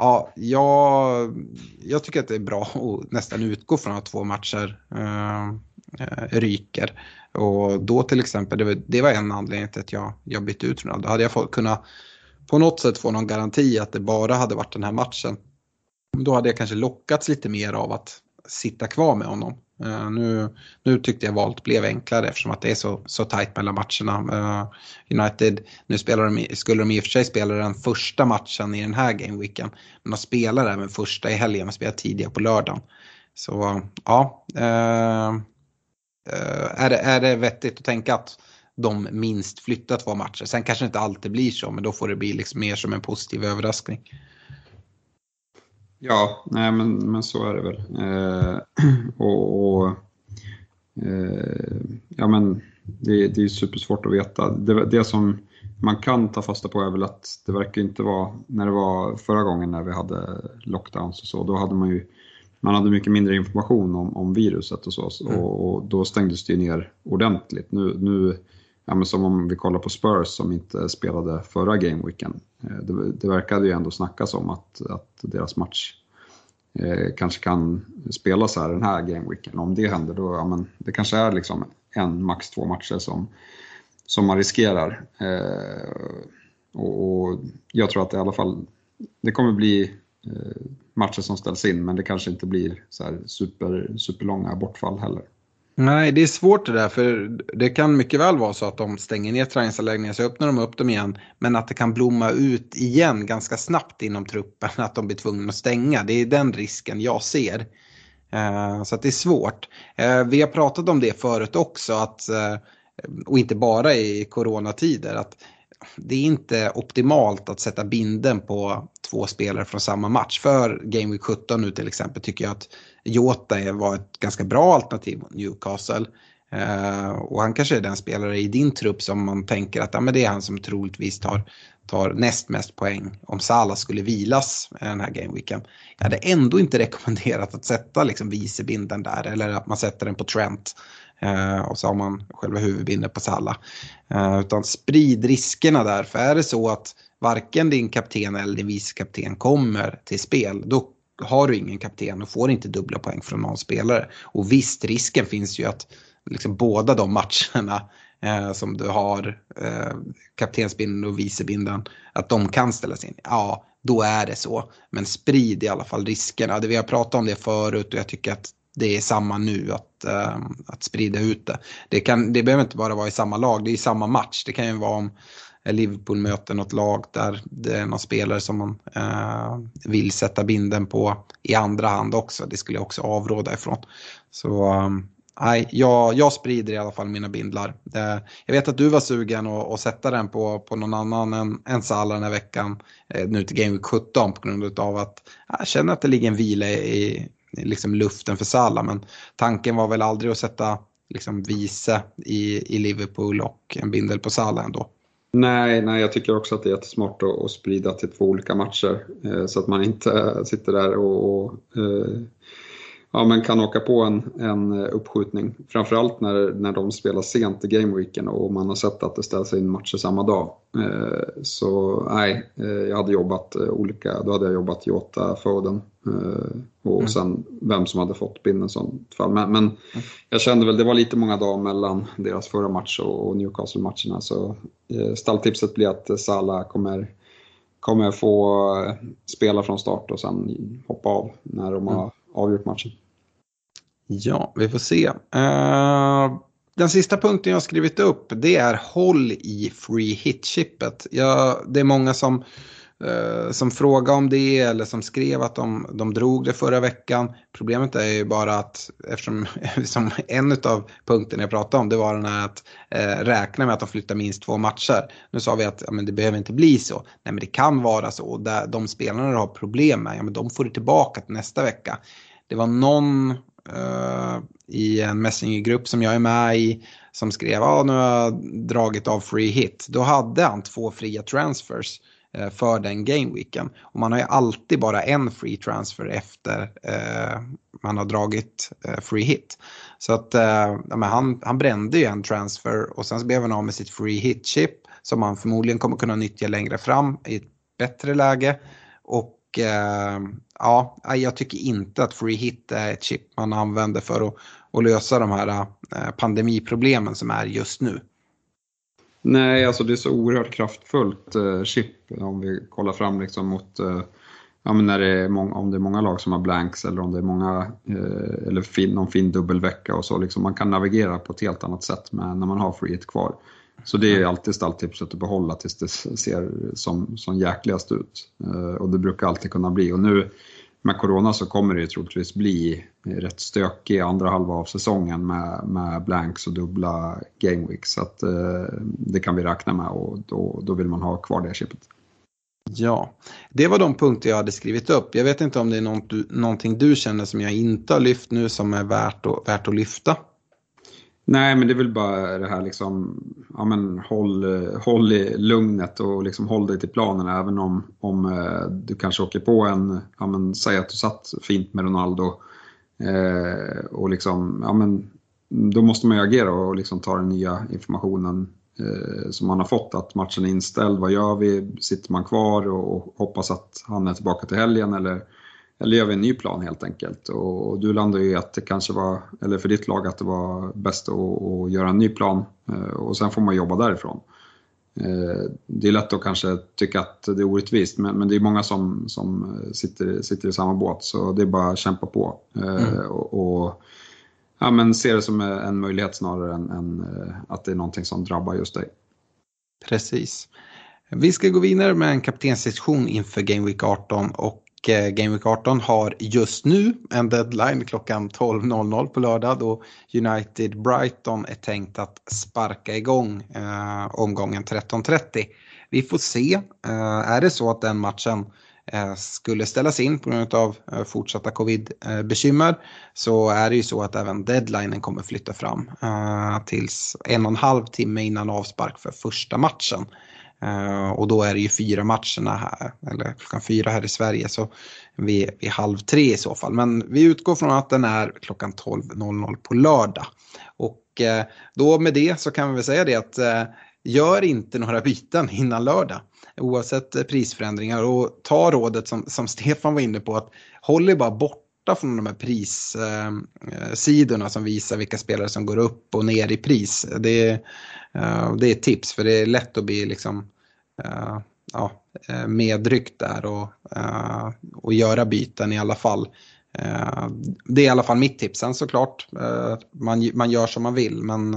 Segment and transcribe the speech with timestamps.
[0.04, 1.34] Ja, jag,
[1.80, 5.54] jag tycker att det är bra att nästan utgå från att två matcher eh,
[6.32, 7.02] ryker.
[7.32, 10.66] Och då till exempel, det var, det var en anledning till att jag, jag bytte
[10.66, 11.08] ut Ronaldo.
[11.08, 11.86] Hade jag fått, kunnat
[12.48, 15.38] på något sätt få någon garanti att det bara hade varit den här matchen.
[16.18, 19.58] Då hade jag kanske lockats lite mer av att sitta kvar med honom.
[19.84, 20.50] Eh, nu,
[20.84, 24.34] nu tyckte jag valet blev enklare eftersom att det är så, så tajt mellan matcherna.
[24.38, 24.68] Eh,
[25.20, 28.82] United, nu spelar de, skulle de i och för sig spela den första matchen i
[28.82, 29.70] den här gameweeken.
[30.04, 32.82] Men de spelar även första i helgen och spelar tidigare på lördagen.
[33.34, 35.34] Så ja, eh,
[36.76, 38.40] är, det, är det vettigt att tänka att
[38.76, 40.46] de minst flyttar två matcher.
[40.46, 42.94] Sen kanske det inte alltid blir så, men då får det bli liksom mer som
[42.94, 44.02] en positiv överraskning.
[46.06, 47.78] Ja, nej men, men så är det väl.
[48.00, 48.60] Eh,
[49.18, 49.88] och, och
[51.02, 54.52] eh, ja men det, det är supersvårt att veta.
[54.52, 55.38] Det, det som
[55.82, 59.18] man kan ta fasta på är väl att det verkar inte vara, när det var
[59.18, 62.06] förra gången när vi hade lockdowns och så, då hade man ju
[62.60, 65.40] man hade mycket mindre information om, om viruset och så mm.
[65.40, 67.72] och, och, då stängdes det ju ner ordentligt.
[67.72, 68.38] Nu, nu
[68.86, 72.40] ja, men som om vi kollar på Spurs som inte spelade förra gameweeken.
[72.64, 75.96] Eh, det, det verkade ju ändå snackas om att, att deras match
[76.80, 79.60] eh, kanske kan spelas här den här gameweeken.
[79.60, 81.66] Om det händer då, ja, men det kanske är liksom
[81.96, 83.28] en, max två matcher som,
[84.06, 85.06] som man riskerar.
[85.18, 85.92] Eh,
[86.74, 87.40] och, och,
[87.72, 88.66] jag tror att i alla fall,
[89.22, 89.84] det kommer bli
[90.26, 90.62] eh,
[90.94, 95.24] matcher som ställs in men det kanske inte blir så super, superlånga bortfall heller.
[95.76, 98.98] Nej, det är svårt det där för det kan mycket väl vara så att de
[98.98, 101.18] stänger ner träningsanläggningar så öppnar de upp dem igen.
[101.40, 105.50] Men att det kan blomma ut igen ganska snabbt inom truppen att de blir tvungna
[105.50, 106.04] att stänga.
[106.04, 107.66] Det är den risken jag ser.
[108.32, 109.68] Eh, så att det är svårt.
[109.96, 112.56] Eh, vi har pratat om det förut också att, eh,
[113.26, 115.16] och inte bara i coronatider.
[115.16, 115.38] att
[115.96, 120.40] det är inte optimalt att sätta binden på två spelare från samma match.
[120.40, 122.68] För Game Week 17 nu till exempel tycker jag att
[123.04, 126.06] Jota var ett ganska bra alternativ mot Newcastle.
[126.56, 130.00] Uh, och han kanske är den spelare i din trupp som man tänker att ja,
[130.00, 131.42] men det är han som troligtvis tar,
[131.88, 135.62] tar näst mest poäng om Salah skulle vilas den här gameweeken.
[135.98, 140.16] Jag hade ändå inte rekommenderat att sätta liksom vicebinden där eller att man sätter den
[140.16, 140.76] på Trent.
[141.24, 143.56] Uh, och så har man själva huvudbinden på Salah.
[144.14, 148.68] Uh, utan sprid riskerna där, för är det så att varken din kapten eller din
[148.68, 150.90] vicekapten kommer till spel, då
[151.24, 154.10] har du ingen kapten och får inte dubbla poäng från någon spelare.
[154.22, 155.88] Och visst, risken finns ju att
[156.30, 157.90] liksom båda de matcherna
[158.24, 159.96] eh, som du har, eh,
[160.36, 161.84] kaptensbindeln och vicebindeln,
[162.14, 163.14] att de kan ställas in.
[163.24, 164.72] Ja, då är det så.
[164.90, 166.60] Men sprid i alla fall riskerna.
[166.60, 170.04] Vi har pratat om det förut och jag tycker att det är samma nu att,
[170.06, 171.58] eh, att sprida ut det.
[171.90, 174.44] Det, kan, det behöver inte bara vara i samma lag, det är i samma match.
[174.46, 175.12] Det kan ju vara om
[175.72, 180.86] Liverpool möter något lag där det är någon spelare som man eh, vill sätta binden
[180.86, 182.46] på i andra hand också.
[182.46, 183.78] Det skulle jag också avråda ifrån.
[184.32, 185.08] Så ehm,
[185.42, 187.74] nej, jag, jag sprider i alla fall mina bindlar.
[187.96, 191.34] Eh, jag vet att du var sugen att, att sätta den på, på någon annan
[191.34, 192.82] än, än Salah den här veckan.
[193.10, 195.18] Eh, nu till Game Week 17 på grund av att
[195.60, 198.84] jag känner att det ligger en vila i, liksom luften för Salah.
[198.84, 200.78] Men tanken var väl aldrig att sätta
[201.10, 204.90] liksom vice i, i Liverpool och en bindel på Salah ändå.
[205.38, 208.56] Nej, nej, jag tycker också att det är jättesmart att, att sprida till två olika
[208.56, 212.22] matcher eh, så att man inte eh, sitter där och, och eh,
[213.14, 215.56] ja, men kan åka på en, en uppskjutning.
[215.68, 219.54] Framförallt när, när de spelar sent i gameweeken och man har sett att det ställs
[219.54, 220.54] in matcher samma dag.
[220.78, 224.24] Eh, så nej, eh, jag hade jobbat eh, olika.
[224.24, 227.08] Då hade jag jobbat Jota, Foden eh, och mm.
[227.08, 229.32] sen vem som hade fått binden sånt fall.
[229.32, 229.76] Men, men mm.
[230.30, 234.22] jag kände väl det var lite många dagar mellan deras förra match och, Newcastle-matcherna.
[234.22, 234.56] Så
[234.88, 237.08] eh, stalltipset blir att Salah kommer
[237.80, 238.94] kommer få eh,
[239.26, 242.12] spela från start och sen hoppa av när de har mm.
[242.34, 242.92] avgjort matchen.
[244.20, 245.08] Ja, vi får se.
[245.36, 246.40] Uh,
[246.76, 251.08] den sista punkten jag har skrivit upp det är håll i free hit-chippet.
[251.68, 252.44] det är många som,
[253.04, 257.34] uh, som frågar om det eller som skrev att de, de drog det förra veckan.
[257.58, 259.46] Problemet är ju bara att eftersom
[259.86, 262.64] som en av punkterna jag pratade om det var den här att
[262.96, 265.12] uh, räkna med att de flyttar minst två matcher.
[265.32, 266.96] Nu sa vi att ja, men det behöver inte bli så.
[266.96, 268.38] Nej men det kan vara så.
[268.38, 271.64] Där de spelarna du har problem med, ja, men de får du tillbaka till nästa
[271.64, 271.98] vecka.
[272.48, 273.34] Det var någon
[273.70, 278.24] Eh, i en messengergrupp som jag är med i som skrev att ah, nu har
[278.24, 279.86] jag dragit av free hit.
[279.90, 282.02] Då hade han två fria transfers
[282.38, 283.70] uh, för den gameweeken.
[283.80, 287.42] Och man har ju alltid bara en free transfer efter uh,
[287.84, 288.70] man har dragit
[289.02, 289.58] free hit.
[289.98, 293.64] Så att ja, han, han brände ju en transfer och sen så blev han av
[293.64, 294.72] med sitt free hit chip
[295.02, 297.44] som han förmodligen kommer kunna nyttja längre fram i ett
[297.78, 298.60] bättre läge.
[299.04, 300.20] Och Eh,
[300.60, 304.36] ja, jag tycker inte att free hit är ett chip man använder för att,
[304.74, 308.00] att lösa de här eh, pandemiproblemen som är just nu.
[309.22, 313.80] Nej, alltså det är så oerhört kraftfullt eh, chip om vi kollar fram liksom mot
[314.64, 317.02] ja, men när det är många, om det är många lag som har blanks eller
[317.02, 320.18] om det är många, eh, eller fin, någon fin dubbelvecka och så.
[320.18, 323.36] Liksom, man kan navigera på ett helt annat sätt med, när man har FreeHit kvar.
[323.84, 328.30] Så det är alltid stalltipset att behålla tills det ser som, som jäkligast ut.
[328.44, 329.92] Eh, och det brukar alltid kunna bli.
[329.92, 330.30] Och nu
[330.82, 336.04] med Corona så kommer det troligtvis bli rätt stökig andra halva av säsongen med, med
[336.04, 337.92] blanks och dubbla gameweeks.
[337.92, 341.42] Så att, eh, det kan vi räkna med och då, då vill man ha kvar
[341.42, 341.80] det chippet.
[342.70, 343.14] Ja,
[343.50, 345.16] det var de punkter jag hade skrivit upp.
[345.16, 348.00] Jag vet inte om det är något du, någonting du känner som jag inte har
[348.00, 350.18] lyft nu som är värt och, värt att lyfta.
[351.26, 353.24] Nej, men det är väl bara det här liksom,
[353.58, 358.26] ja men håll, håll i lugnet och liksom håll dig till planen även om, om
[358.26, 362.42] eh, du kanske åker på en, ja men säg att du satt fint med Ronaldo
[363.04, 365.10] eh, och liksom, ja men
[365.50, 368.48] då måste man ju agera och liksom ta den nya informationen
[368.80, 371.00] eh, som man har fått att matchen är inställd.
[371.00, 371.76] Vad gör vi?
[371.82, 375.22] Sitter man kvar och, och hoppas att han är tillbaka till helgen eller
[375.84, 377.30] eller gör vi en ny plan helt enkelt.
[377.30, 380.26] Och du landade ju i att det kanske var, eller för ditt lag, att det
[380.26, 384.20] var bäst att, att göra en ny plan eh, och sen får man jobba därifrån.
[385.00, 388.40] Eh, det är lätt att kanske tycka att det är orättvist men, men det är
[388.40, 392.40] många som, som sitter, sitter i samma båt så det är bara att kämpa på.
[392.56, 393.12] Eh, mm.
[393.12, 393.82] Och, och,
[394.60, 397.06] ja, men se det som en möjlighet snarare än, än
[397.48, 398.90] att det är någonting som drabbar just dig.
[399.90, 400.48] Precis.
[401.10, 405.30] Vi ska gå vidare med en kaptenssektion inför Game Week 18 och Eh, Eh, Game
[405.30, 411.56] Week 18 har just nu en deadline klockan 12.00 på lördag då United Brighton är
[411.56, 415.46] tänkt att sparka igång eh, omgången 13.30.
[415.90, 416.54] Vi får se.
[416.86, 418.46] Eh, är det så att den matchen
[418.92, 422.76] eh, skulle ställas in på grund av eh, fortsatta covid-bekymmer
[423.14, 427.52] så är det ju så att även deadlinen kommer flytta fram eh, tills en och
[427.52, 430.06] en halv timme innan avspark för första matchen.
[430.64, 434.50] Eh, och då är det ju fyra matcherna här, eller klockan fyra här i Sverige,
[434.50, 434.72] så
[435.18, 436.74] vid, vid halv tre i så fall.
[436.74, 440.26] Men vi utgår från att den är klockan 12.00 på lördag.
[440.78, 441.46] Och eh,
[441.76, 443.64] då med det så kan vi väl säga det att eh,
[444.04, 446.22] gör inte några byten innan lördag.
[446.62, 450.50] Oavsett prisförändringar och ta rådet som, som Stefan var inne på att
[450.82, 456.16] håll er bara borta från de här prissidorna som visar vilka spelare som går upp
[456.16, 457.06] och ner i pris.
[457.20, 457.64] Det
[458.18, 460.48] Uh, det är ett tips för det är lätt att bli liksom
[461.04, 461.40] eh,
[461.74, 461.92] ja,
[462.30, 463.68] eh, medryckt där och,
[464.76, 466.28] och göra byten i alla fall.
[467.66, 468.60] Det är i alla fall mitt tips.
[468.60, 469.28] Sen såklart,
[469.92, 471.54] man, man gör som man vill men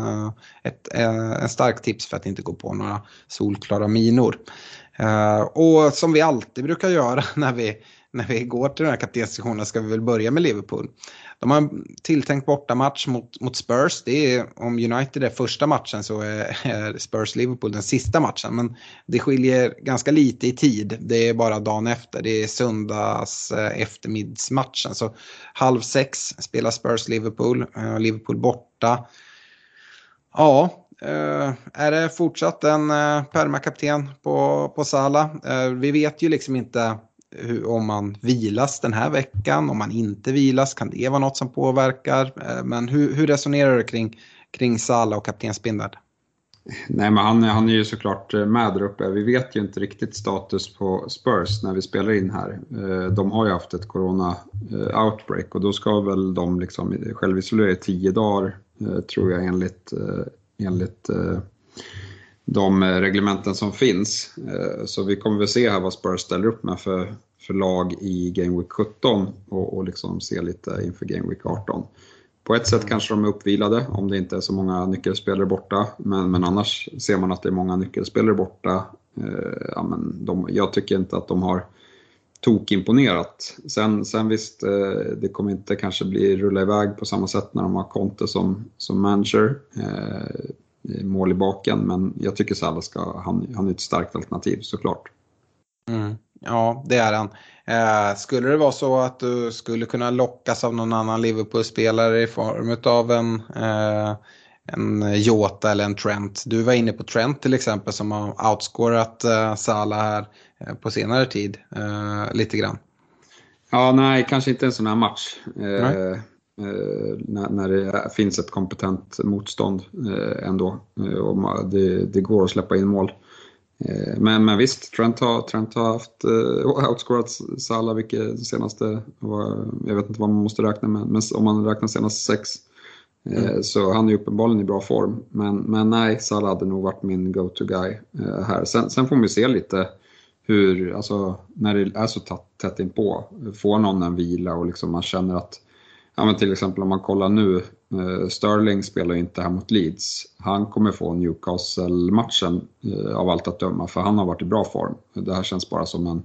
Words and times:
ett, 0.62 0.88
en 0.92 1.48
stark 1.48 1.82
tips 1.82 2.06
för 2.06 2.16
att 2.16 2.26
inte 2.26 2.42
gå 2.42 2.52
på 2.52 2.74
några 2.74 3.02
solklara 3.26 3.88
minor. 3.88 4.38
Och 5.52 5.92
som 5.92 6.12
vi 6.12 6.20
alltid 6.20 6.64
brukar 6.64 6.88
göra 6.88 7.24
när 7.36 7.52
vi, 7.52 7.76
när 8.16 8.26
vi 8.26 8.44
går 8.44 8.68
till 8.68 8.84
den 8.84 8.90
här 8.90 9.00
kaptensdiskussionen 9.00 9.66
ska 9.66 9.80
vi 9.80 9.90
väl 9.90 10.00
börja 10.00 10.30
med 10.30 10.42
Liverpool. 10.42 10.88
De 11.38 11.50
har 11.50 11.58
en 11.58 11.84
tilltänkt 12.02 12.46
bortamatch 12.46 13.06
mot, 13.06 13.40
mot 13.40 13.56
Spurs. 13.56 14.02
Det 14.04 14.34
är, 14.34 14.46
om 14.56 14.78
United 14.78 15.24
är 15.24 15.30
första 15.30 15.66
matchen 15.66 16.04
så 16.04 16.20
är, 16.20 16.98
Spurs-Liverpool 16.98 17.72
den 17.72 17.82
sista 17.82 18.20
matchen. 18.20 18.56
Men 18.56 18.76
det 19.06 19.18
skiljer 19.18 19.74
ganska 19.82 20.10
lite 20.10 20.46
i 20.46 20.52
tid. 20.52 20.98
Det 21.00 21.28
är 21.28 21.34
bara 21.34 21.60
dagen 21.60 21.86
efter. 21.86 22.22
Det 22.22 22.42
är 22.42 22.46
söndags 22.46 23.52
eh, 23.52 23.82
eftermiddagsmatchen. 23.82 24.94
Så 24.94 25.14
halv 25.52 25.80
sex 25.80 26.18
spelar 26.38 26.70
Spurs-Liverpool. 26.70 27.66
Eh, 27.76 28.00
Liverpool 28.00 28.36
borta. 28.36 29.06
Ja, 30.34 30.82
Uh, 31.02 31.52
är 31.72 31.90
det 31.90 32.08
fortsatt 32.08 32.64
en 32.64 32.90
eh, 32.90 33.24
permakapten 33.24 34.10
på, 34.22 34.68
på 34.76 34.84
Sala? 34.84 35.30
Eh, 35.44 35.70
vi 35.70 35.90
vet 35.90 36.22
ju 36.22 36.28
liksom 36.28 36.56
inte 36.56 36.98
hur, 37.30 37.66
om 37.66 37.86
man 37.86 38.16
vilas 38.20 38.80
den 38.80 38.92
här 38.92 39.10
veckan, 39.10 39.70
om 39.70 39.78
man 39.78 39.90
inte 39.90 40.32
vilas, 40.32 40.74
kan 40.74 40.90
det 40.90 41.08
vara 41.08 41.18
något 41.18 41.36
som 41.36 41.48
påverkar? 41.48 42.24
Eh, 42.24 42.64
men 42.64 42.88
hur, 42.88 43.14
hur 43.14 43.26
resonerar 43.26 43.76
du 43.76 43.82
kring, 43.82 44.20
kring 44.50 44.78
Sala 44.78 45.16
och 45.16 45.24
kaptensbindeln? 45.24 45.90
Nej, 46.88 47.10
men 47.10 47.24
han, 47.24 47.42
han 47.42 47.68
är 47.68 47.72
ju 47.72 47.84
såklart 47.84 48.34
eh, 48.34 48.46
med 48.46 48.74
där 48.74 48.82
uppe. 48.82 49.10
Vi 49.10 49.22
vet 49.22 49.56
ju 49.56 49.60
inte 49.60 49.80
riktigt 49.80 50.16
status 50.16 50.74
på 50.74 51.08
Spurs 51.08 51.62
när 51.62 51.74
vi 51.74 51.82
spelar 51.82 52.12
in 52.12 52.30
här. 52.30 52.58
Eh, 52.70 53.12
de 53.12 53.32
har 53.32 53.46
ju 53.46 53.52
haft 53.52 53.74
ett 53.74 53.88
corona-outbreak 53.88 55.54
och 55.54 55.60
då 55.60 55.72
ska 55.72 56.00
väl 56.00 56.34
de 56.34 56.60
liksom 56.60 56.96
självisolera 57.14 57.70
i 57.70 57.76
tio 57.76 58.10
dagar, 58.10 58.58
tror 59.14 59.32
jag, 59.32 59.44
enligt, 59.44 59.92
enligt 60.58 61.10
de 62.46 62.82
eh, 62.82 63.00
reglementen 63.00 63.54
som 63.54 63.72
finns. 63.72 64.34
Eh, 64.38 64.84
så 64.84 65.02
vi 65.02 65.16
kommer 65.16 65.38
väl 65.38 65.48
se 65.48 65.70
här 65.70 65.80
vad 65.80 65.92
Spurs 65.92 66.20
ställer 66.20 66.46
upp 66.46 66.62
med 66.62 66.80
för, 66.80 67.14
för 67.40 67.54
lag 67.54 67.94
i 68.00 68.30
Game 68.30 68.58
Week 68.58 68.72
17 68.72 69.28
och, 69.48 69.76
och 69.76 69.84
liksom 69.84 70.20
se 70.20 70.42
lite 70.42 70.80
inför 70.84 71.06
Game 71.06 71.28
Week 71.28 71.46
18. 71.46 71.86
På 72.44 72.54
ett 72.54 72.66
sätt 72.66 72.86
kanske 72.86 73.14
de 73.14 73.24
är 73.24 73.28
uppvilade 73.28 73.86
om 73.90 74.10
det 74.10 74.16
inte 74.16 74.36
är 74.36 74.40
så 74.40 74.52
många 74.52 74.86
nyckelspelare 74.86 75.46
borta, 75.46 75.86
men, 75.98 76.30
men 76.30 76.44
annars 76.44 76.88
ser 76.98 77.16
man 77.16 77.32
att 77.32 77.42
det 77.42 77.48
är 77.48 77.52
många 77.52 77.76
nyckelspelare 77.76 78.34
borta. 78.34 78.84
Eh, 79.16 79.68
ja, 79.74 79.82
men 79.82 80.24
de, 80.24 80.48
jag 80.50 80.72
tycker 80.72 80.96
inte 80.96 81.16
att 81.16 81.28
de 81.28 81.42
har 81.42 81.66
tokimponerat. 82.40 83.56
Sen, 83.66 84.04
sen 84.04 84.28
visst, 84.28 84.62
eh, 84.62 85.16
det 85.16 85.28
kommer 85.28 85.50
inte 85.50 85.76
kanske 85.76 86.04
bli 86.04 86.36
rulla 86.36 86.62
iväg 86.62 86.96
på 86.96 87.04
samma 87.04 87.26
sätt 87.26 87.54
när 87.54 87.62
de 87.62 87.74
har 87.74 87.84
Conte 87.84 88.28
som, 88.28 88.64
som 88.76 89.00
manager. 89.00 89.58
Eh, 89.76 90.50
mål 91.02 91.30
i 91.30 91.34
baken, 91.34 91.78
men 91.78 92.14
jag 92.20 92.36
tycker 92.36 92.54
Salah 92.54 92.80
ska, 92.80 93.20
han, 93.20 93.54
han 93.56 93.66
är 93.66 93.70
ett 93.70 93.80
starkt 93.80 94.16
alternativ 94.16 94.58
såklart. 94.60 95.08
Mm. 95.90 96.14
Ja, 96.40 96.84
det 96.86 96.96
är 96.96 97.12
han. 97.12 97.28
Eh, 97.64 98.16
skulle 98.16 98.48
det 98.48 98.56
vara 98.56 98.72
så 98.72 98.98
att 98.98 99.20
du 99.20 99.52
skulle 99.52 99.86
kunna 99.86 100.10
lockas 100.10 100.64
av 100.64 100.74
någon 100.74 100.92
annan 100.92 101.22
Liverpool-spelare 101.22 102.22
i 102.22 102.26
form 102.26 102.76
av 102.84 103.10
en, 103.10 103.42
eh, 103.56 104.16
en 104.66 105.22
Jota 105.22 105.70
eller 105.70 105.84
en 105.84 105.94
Trent. 105.94 106.42
Du 106.46 106.62
var 106.62 106.72
inne 106.72 106.92
på 106.92 107.04
Trent 107.04 107.42
till 107.42 107.54
exempel 107.54 107.92
som 107.92 108.12
har 108.12 108.50
outscorat 108.50 109.24
eh, 109.24 109.54
Salah 109.54 109.98
här 109.98 110.26
eh, 110.58 110.74
på 110.74 110.90
senare 110.90 111.26
tid 111.26 111.58
eh, 111.76 112.34
lite 112.34 112.56
grann. 112.56 112.78
Ja, 113.70 113.92
nej, 113.92 114.26
kanske 114.28 114.50
inte 114.50 114.66
en 114.66 114.72
sån 114.72 114.86
här 114.86 114.94
match. 114.94 115.36
Eh, 116.58 117.18
när, 117.18 117.50
när 117.50 117.68
det 117.68 118.10
finns 118.16 118.38
ett 118.38 118.50
kompetent 118.50 119.18
motstånd 119.24 119.82
ändå. 120.42 120.80
och 121.22 121.68
det, 121.70 122.04
det 122.04 122.20
går 122.20 122.44
att 122.44 122.50
släppa 122.50 122.76
in 122.76 122.86
mål. 122.86 123.12
Eh, 123.78 124.18
men, 124.18 124.44
men 124.44 124.58
visst, 124.58 124.92
Trent 124.92 125.20
har, 125.20 125.42
Trent 125.42 125.74
har 125.74 125.92
haft 125.92 126.24
uh, 126.24 126.88
outscorat 126.90 127.30
Salah 127.58 127.94
vilket 127.94 128.46
senaste, 128.46 129.02
jag 129.86 129.94
vet 129.94 130.08
inte 130.08 130.20
vad 130.20 130.30
man 130.30 130.42
måste 130.42 130.62
räkna 130.62 130.88
med, 130.88 131.06
men 131.06 131.22
om 131.34 131.44
man 131.44 131.64
räknar 131.64 131.88
senaste 131.88 132.32
sex. 132.32 132.50
Eh, 133.30 133.44
mm. 133.44 133.62
Så 133.62 133.92
han 133.92 134.08
är 134.08 134.14
uppenbarligen 134.14 134.60
i 134.60 134.64
bra 134.64 134.80
form. 134.80 135.24
Men, 135.30 135.56
men 135.56 135.90
nej, 135.90 136.20
Salah 136.20 136.48
hade 136.48 136.64
nog 136.64 136.82
varit 136.82 137.02
min 137.02 137.32
go-to-guy 137.32 137.98
här. 138.46 138.64
Sen, 138.64 138.90
sen 138.90 139.08
får 139.08 139.16
vi 139.16 139.28
se 139.28 139.48
lite 139.48 139.88
hur, 140.42 140.94
alltså 140.94 141.36
när 141.54 141.74
det 141.74 141.96
är 141.96 142.06
så 142.06 142.20
tätt 142.56 142.80
inpå, 142.80 143.24
får 143.54 143.78
någon 143.78 144.02
en 144.02 144.16
vila 144.16 144.54
och 144.54 144.66
liksom 144.66 144.92
man 144.92 145.02
känner 145.02 145.34
att 145.34 145.60
Ja, 146.16 146.24
men 146.24 146.36
till 146.36 146.52
exempel 146.52 146.82
om 146.82 146.88
man 146.88 147.00
kollar 147.00 147.28
nu, 147.28 147.56
eh, 147.92 148.28
Sterling 148.28 148.82
spelar 148.82 149.14
inte 149.14 149.42
här 149.42 149.50
mot 149.50 149.70
Leeds. 149.70 150.24
Han 150.38 150.66
kommer 150.66 150.92
få 150.92 151.14
Newcastle-matchen 151.14 152.68
eh, 152.84 153.16
av 153.16 153.28
allt 153.28 153.48
att 153.48 153.58
döma, 153.58 153.86
för 153.86 154.00
han 154.00 154.18
har 154.18 154.24
varit 154.24 154.42
i 154.42 154.44
bra 154.44 154.64
form. 154.64 154.94
Det 155.14 155.34
här 155.34 155.42
känns 155.42 155.70
bara 155.70 155.86
som 155.86 156.06
en, 156.06 156.22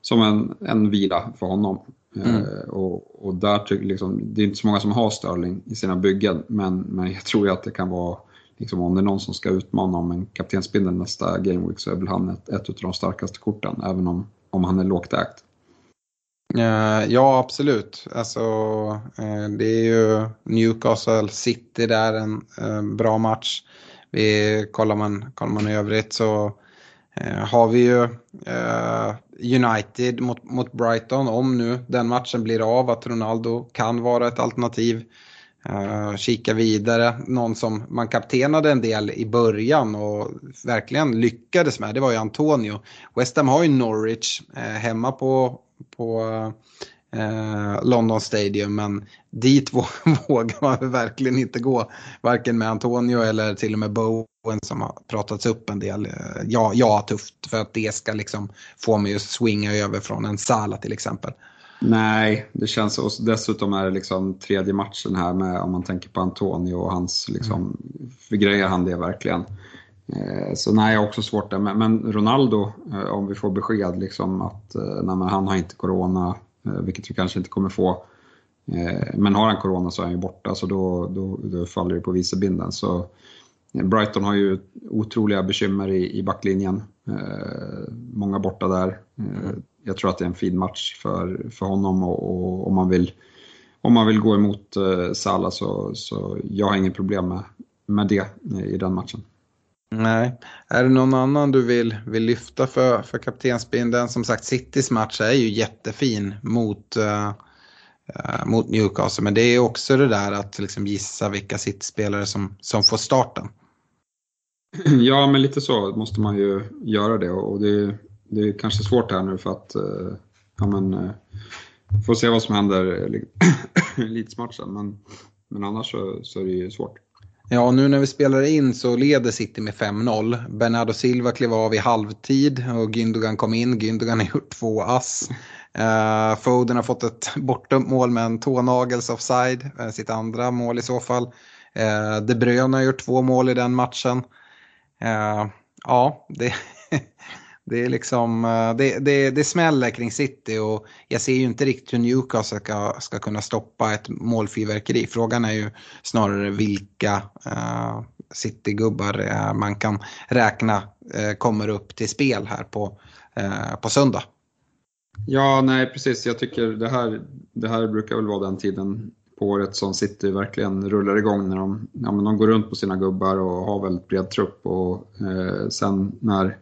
som 0.00 0.22
en, 0.22 0.54
en 0.60 0.90
vila 0.90 1.32
för 1.36 1.46
honom. 1.46 1.78
Eh, 2.16 2.34
mm. 2.34 2.70
och, 2.70 3.26
och 3.26 3.34
där 3.34 3.58
tycker 3.58 3.84
liksom, 3.84 4.20
det 4.22 4.42
är 4.42 4.44
inte 4.44 4.58
så 4.58 4.66
många 4.66 4.80
som 4.80 4.92
har 4.92 5.10
Sterling 5.10 5.62
i 5.66 5.74
sina 5.74 5.96
byggen, 5.96 6.42
men, 6.46 6.78
men 6.80 7.12
jag 7.12 7.24
tror 7.24 7.46
ju 7.46 7.52
att 7.52 7.62
det 7.62 7.70
kan 7.70 7.88
vara 7.88 8.16
Liksom 8.60 8.80
om 8.80 8.94
det 8.94 9.00
är 9.00 9.02
någon 9.02 9.20
som 9.20 9.34
ska 9.34 9.48
utmana 9.48 9.98
om 9.98 10.12
en 10.12 10.26
kaptensbindel 10.26 10.94
nästa 10.94 11.38
Game 11.38 11.68
Week 11.68 11.80
så 11.80 11.90
är 11.90 11.94
väl 11.94 12.08
han 12.08 12.28
ett, 12.28 12.48
ett 12.48 12.68
av 12.68 12.74
de 12.82 12.92
starkaste 12.92 13.38
korten, 13.38 13.82
även 13.84 14.06
om, 14.06 14.26
om 14.50 14.64
han 14.64 14.78
är 14.78 14.84
lågt 14.84 15.12
ägt. 15.12 15.44
Uh, 16.56 17.04
ja, 17.12 17.38
absolut. 17.38 18.06
Alltså, 18.14 18.40
uh, 19.18 19.48
det 19.58 19.64
är 19.64 19.84
ju 19.84 20.28
Newcastle 20.44 21.28
City 21.28 21.86
där, 21.86 22.14
en 22.14 22.42
uh, 22.62 22.82
bra 22.82 23.18
match. 23.18 23.62
Vi, 24.10 24.66
kollar, 24.72 24.96
man, 24.96 25.32
kollar 25.34 25.52
man 25.52 25.68
i 25.68 25.74
övrigt 25.74 26.12
så 26.12 26.52
har 27.46 27.68
vi 27.68 27.78
ju 27.78 28.08
United 29.56 30.20
mot, 30.20 30.44
mot 30.44 30.72
Brighton. 30.72 31.28
Om 31.28 31.58
nu 31.58 31.78
den 31.86 32.06
matchen 32.06 32.44
blir 32.44 32.78
av, 32.78 32.90
att 32.90 33.06
Ronaldo 33.06 33.68
kan 33.72 34.02
vara 34.02 34.28
ett 34.28 34.38
alternativ. 34.38 35.04
kika 36.16 36.54
vidare, 36.54 37.14
någon 37.26 37.54
som 37.54 37.82
man 37.88 38.08
kaptenade 38.08 38.70
en 38.70 38.80
del 38.80 39.10
i 39.10 39.26
början 39.26 39.94
och 39.94 40.30
verkligen 40.64 41.20
lyckades 41.20 41.80
med, 41.80 41.94
det 41.94 42.00
var 42.00 42.10
ju 42.10 42.16
Antonio. 42.16 42.80
West 43.16 43.36
Ham 43.36 43.48
har 43.48 43.62
ju 43.62 43.68
Norwich 43.68 44.42
hemma 44.54 45.12
på 45.12 45.60
på 45.96 46.22
eh, 47.16 47.84
London 47.84 48.20
Stadium. 48.20 48.74
Men 48.74 49.04
dit 49.30 49.72
vågar 50.28 50.62
man 50.62 50.90
verkligen 50.90 51.38
inte 51.38 51.58
gå. 51.58 51.90
Varken 52.20 52.58
med 52.58 52.70
Antonio 52.70 53.22
eller 53.22 53.54
till 53.54 53.72
och 53.72 53.78
med 53.78 53.92
Bowen 53.92 54.58
som 54.62 54.80
har 54.80 54.94
pratats 55.08 55.46
upp 55.46 55.70
en 55.70 55.78
del. 55.78 56.06
Eh, 56.06 56.12
ja, 56.46 56.72
ja 56.74 57.04
tufft 57.08 57.46
för 57.50 57.60
att 57.60 57.74
det 57.74 57.94
ska 57.94 58.12
liksom 58.12 58.48
få 58.78 58.98
mig 58.98 59.14
att 59.14 59.22
swinga 59.22 59.72
över 59.74 60.00
från 60.00 60.24
en 60.24 60.38
Sala 60.38 60.76
till 60.76 60.92
exempel. 60.92 61.32
Nej, 61.82 62.50
det 62.52 62.66
känns 62.66 62.94
så. 62.94 63.10
Dessutom 63.20 63.72
är 63.72 63.84
det 63.84 63.90
liksom 63.90 64.34
tredje 64.34 64.72
matchen 64.72 65.16
här 65.16 65.34
med 65.34 65.60
om 65.60 65.72
man 65.72 65.82
tänker 65.82 66.08
på 66.08 66.20
Antonio 66.20 66.74
och 66.74 66.92
hans 66.92 67.28
liksom, 67.28 67.60
mm. 67.60 68.10
förgrejar 68.28 68.68
han 68.68 68.84
det 68.84 68.96
verkligen. 68.96 69.44
Eh, 70.16 70.54
så 70.54 70.72
nej, 70.72 70.94
jag 70.94 71.00
har 71.00 71.06
också 71.06 71.22
svårt 71.22 71.50
där. 71.50 71.58
Men 71.58 72.12
Ronaldo, 72.12 72.72
eh, 72.92 73.12
om 73.12 73.26
vi 73.26 73.34
får 73.34 73.50
besked 73.50 73.98
liksom 73.98 74.42
att 74.42 74.74
eh, 74.74 75.02
nej, 75.02 75.28
han 75.28 75.48
har 75.48 75.56
inte 75.56 75.74
corona, 75.74 76.36
vilket 76.62 77.10
vi 77.10 77.14
kanske 77.14 77.38
inte 77.38 77.50
kommer 77.50 77.68
få. 77.68 78.04
Men 79.14 79.34
har 79.34 79.46
han 79.46 79.56
corona 79.56 79.90
så 79.90 80.02
är 80.02 80.06
han 80.06 80.12
ju 80.12 80.20
borta, 80.20 80.54
så 80.54 80.66
då, 80.66 81.06
då, 81.06 81.38
då 81.42 81.66
faller 81.66 81.94
det 81.94 82.00
på 82.00 82.10
vicebinden. 82.10 82.72
Så 82.72 83.06
Brighton 83.72 84.24
har 84.24 84.34
ju 84.34 84.58
otroliga 84.90 85.42
bekymmer 85.42 85.88
i, 85.88 86.18
i 86.18 86.22
backlinjen. 86.22 86.82
Många 88.12 88.38
borta 88.38 88.68
där. 88.68 88.98
Jag 89.84 89.96
tror 89.96 90.10
att 90.10 90.18
det 90.18 90.24
är 90.24 90.28
en 90.28 90.34
fin 90.34 90.58
match 90.58 91.00
för, 91.02 91.50
för 91.50 91.66
honom 91.66 92.02
och, 92.02 92.30
och 92.30 92.66
om 92.66 92.74
man 92.74 92.88
vill 92.88 93.12
om 93.80 93.92
man 93.92 94.06
vill 94.06 94.20
gå 94.20 94.34
emot 94.34 94.76
Salah 95.12 95.50
så, 95.50 95.94
så 95.94 96.38
jag 96.44 96.66
har 96.66 96.76
inget 96.76 96.94
problem 96.94 97.28
med, 97.28 97.44
med 97.86 98.08
det 98.08 98.26
i 98.66 98.76
den 98.76 98.94
matchen. 98.94 99.22
Nej. 99.94 100.38
Är 100.68 100.82
det 100.82 100.88
någon 100.88 101.14
annan 101.14 101.52
du 101.52 101.62
vill, 101.62 101.96
vill 102.06 102.22
lyfta 102.22 102.66
för, 102.66 103.02
för 103.02 103.18
kaptensbindeln? 103.18 104.08
Som 104.08 104.24
sagt, 104.24 104.44
Citys 104.44 104.90
match 104.90 105.20
är 105.20 105.32
ju 105.32 105.48
jättefin 105.48 106.34
mot, 106.42 106.96
uh, 106.96 107.32
mot 108.46 108.68
Newcastle. 108.68 109.24
Men 109.24 109.34
det 109.34 109.40
är 109.40 109.58
också 109.58 109.96
det 109.96 110.08
där 110.08 110.32
att 110.32 110.58
liksom 110.58 110.86
gissa 110.86 111.28
vilka 111.28 111.58
City-spelare 111.58 112.26
som, 112.26 112.56
som 112.60 112.82
får 112.82 112.96
starten. 112.96 113.48
Ja, 115.00 115.26
men 115.26 115.42
lite 115.42 115.60
så 115.60 115.96
måste 115.96 116.20
man 116.20 116.36
ju 116.36 116.62
göra 116.82 117.18
det. 117.18 117.30
Och 117.30 117.60
det, 117.60 117.98
det 118.24 118.40
är 118.40 118.58
kanske 118.58 118.84
svårt 118.84 119.10
här 119.10 119.22
nu 119.22 119.38
för 119.38 119.50
att 119.50 119.76
uh, 119.76 120.12
ja, 120.58 120.66
men, 120.66 120.94
uh, 120.94 121.10
får 122.06 122.14
se 122.14 122.28
vad 122.28 122.42
som 122.42 122.54
händer 122.54 123.14
i 123.16 123.24
Elitsmatchen. 124.02 124.72
Men, 124.72 124.98
men 125.48 125.64
annars 125.64 125.90
så, 125.90 126.20
så 126.22 126.40
är 126.40 126.44
det 126.44 126.50
ju 126.50 126.70
svårt. 126.70 126.98
Ja, 127.52 127.70
nu 127.70 127.88
när 127.88 127.98
vi 127.98 128.06
spelar 128.06 128.42
in 128.42 128.74
så 128.74 128.96
leder 128.96 129.30
City 129.30 129.60
med 129.60 129.74
5-0. 129.74 130.48
Bernardo 130.48 130.92
Silva 130.92 131.32
klev 131.32 131.54
av 131.54 131.74
i 131.74 131.78
halvtid 131.78 132.64
och 132.74 132.90
Gündogan 132.90 133.36
kom 133.36 133.54
in. 133.54 133.78
Gündogan 133.78 134.20
har 134.20 134.26
gjort 134.26 134.50
två 134.50 134.82
ass. 134.82 135.28
Uh, 135.78 136.36
Foden 136.36 136.76
har 136.76 136.82
fått 136.82 137.02
ett 137.02 137.34
bortdömt 137.36 137.88
mål 137.88 138.10
med 138.10 138.24
en 138.24 138.40
tånagels 138.40 139.10
offside, 139.10 139.70
uh, 139.80 139.90
sitt 139.90 140.10
andra 140.10 140.50
mål 140.50 140.78
i 140.78 140.82
så 140.82 141.00
fall. 141.00 141.24
Uh, 141.78 142.26
De 142.26 142.34
Bruyne 142.34 142.76
har 142.76 142.84
gjort 142.84 143.04
två 143.04 143.22
mål 143.22 143.48
i 143.48 143.54
den 143.54 143.74
matchen. 143.74 144.18
Uh, 145.04 145.46
ja, 145.84 146.26
det, 146.28 146.54
det 147.66 147.84
är 147.84 147.88
liksom, 147.88 148.44
eh, 148.44 148.76
det, 148.76 148.98
det, 148.98 149.30
det 149.30 149.44
smäller 149.44 149.90
kring 149.90 150.10
City 150.10 150.58
och 150.58 150.86
jag 151.08 151.20
ser 151.20 151.32
ju 151.32 151.42
inte 151.42 151.64
riktigt 151.64 151.92
hur 151.92 151.98
Newcastle 151.98 152.58
ska, 152.58 152.96
ska 153.00 153.18
kunna 153.18 153.40
stoppa 153.40 153.94
ett 153.94 154.08
målfyrverkeri. 154.08 155.06
Frågan 155.06 155.44
är 155.44 155.52
ju 155.52 155.70
snarare 156.02 156.50
vilka 156.50 157.16
uh, 157.46 158.02
City-gubbar 158.34 159.20
uh, 159.20 159.54
man 159.54 159.74
kan 159.74 159.98
räkna 160.28 160.76
uh, 160.76 161.34
kommer 161.38 161.68
upp 161.68 161.96
till 161.96 162.08
spel 162.08 162.46
här 162.46 162.64
på, 162.64 163.00
på 163.82 163.88
söndag. 163.88 164.22
Ja, 165.26 165.60
nej 165.60 165.86
precis. 165.86 166.26
Jag 166.26 166.38
tycker 166.38 166.66
det 166.66 166.88
här, 166.88 167.20
det 167.52 167.68
här 167.68 167.88
brukar 167.88 168.16
väl 168.16 168.26
vara 168.26 168.46
den 168.46 168.56
tiden 168.56 169.10
på 169.40 169.48
året 169.48 169.76
som 169.76 169.94
City 169.94 170.30
verkligen 170.30 170.90
rullar 170.90 171.16
igång 171.16 171.48
när 171.48 171.56
de, 171.56 171.88
ja, 171.92 172.12
men 172.12 172.24
de 172.24 172.36
går 172.36 172.46
runt 172.46 172.68
på 172.68 172.76
sina 172.76 172.96
gubbar 172.96 173.36
och 173.36 173.64
har 173.66 173.82
väldigt 173.82 174.08
bred 174.08 174.30
trupp. 174.30 174.66
Och, 174.66 175.20
eh, 175.20 175.68
sen 175.68 176.12
när, 176.20 176.58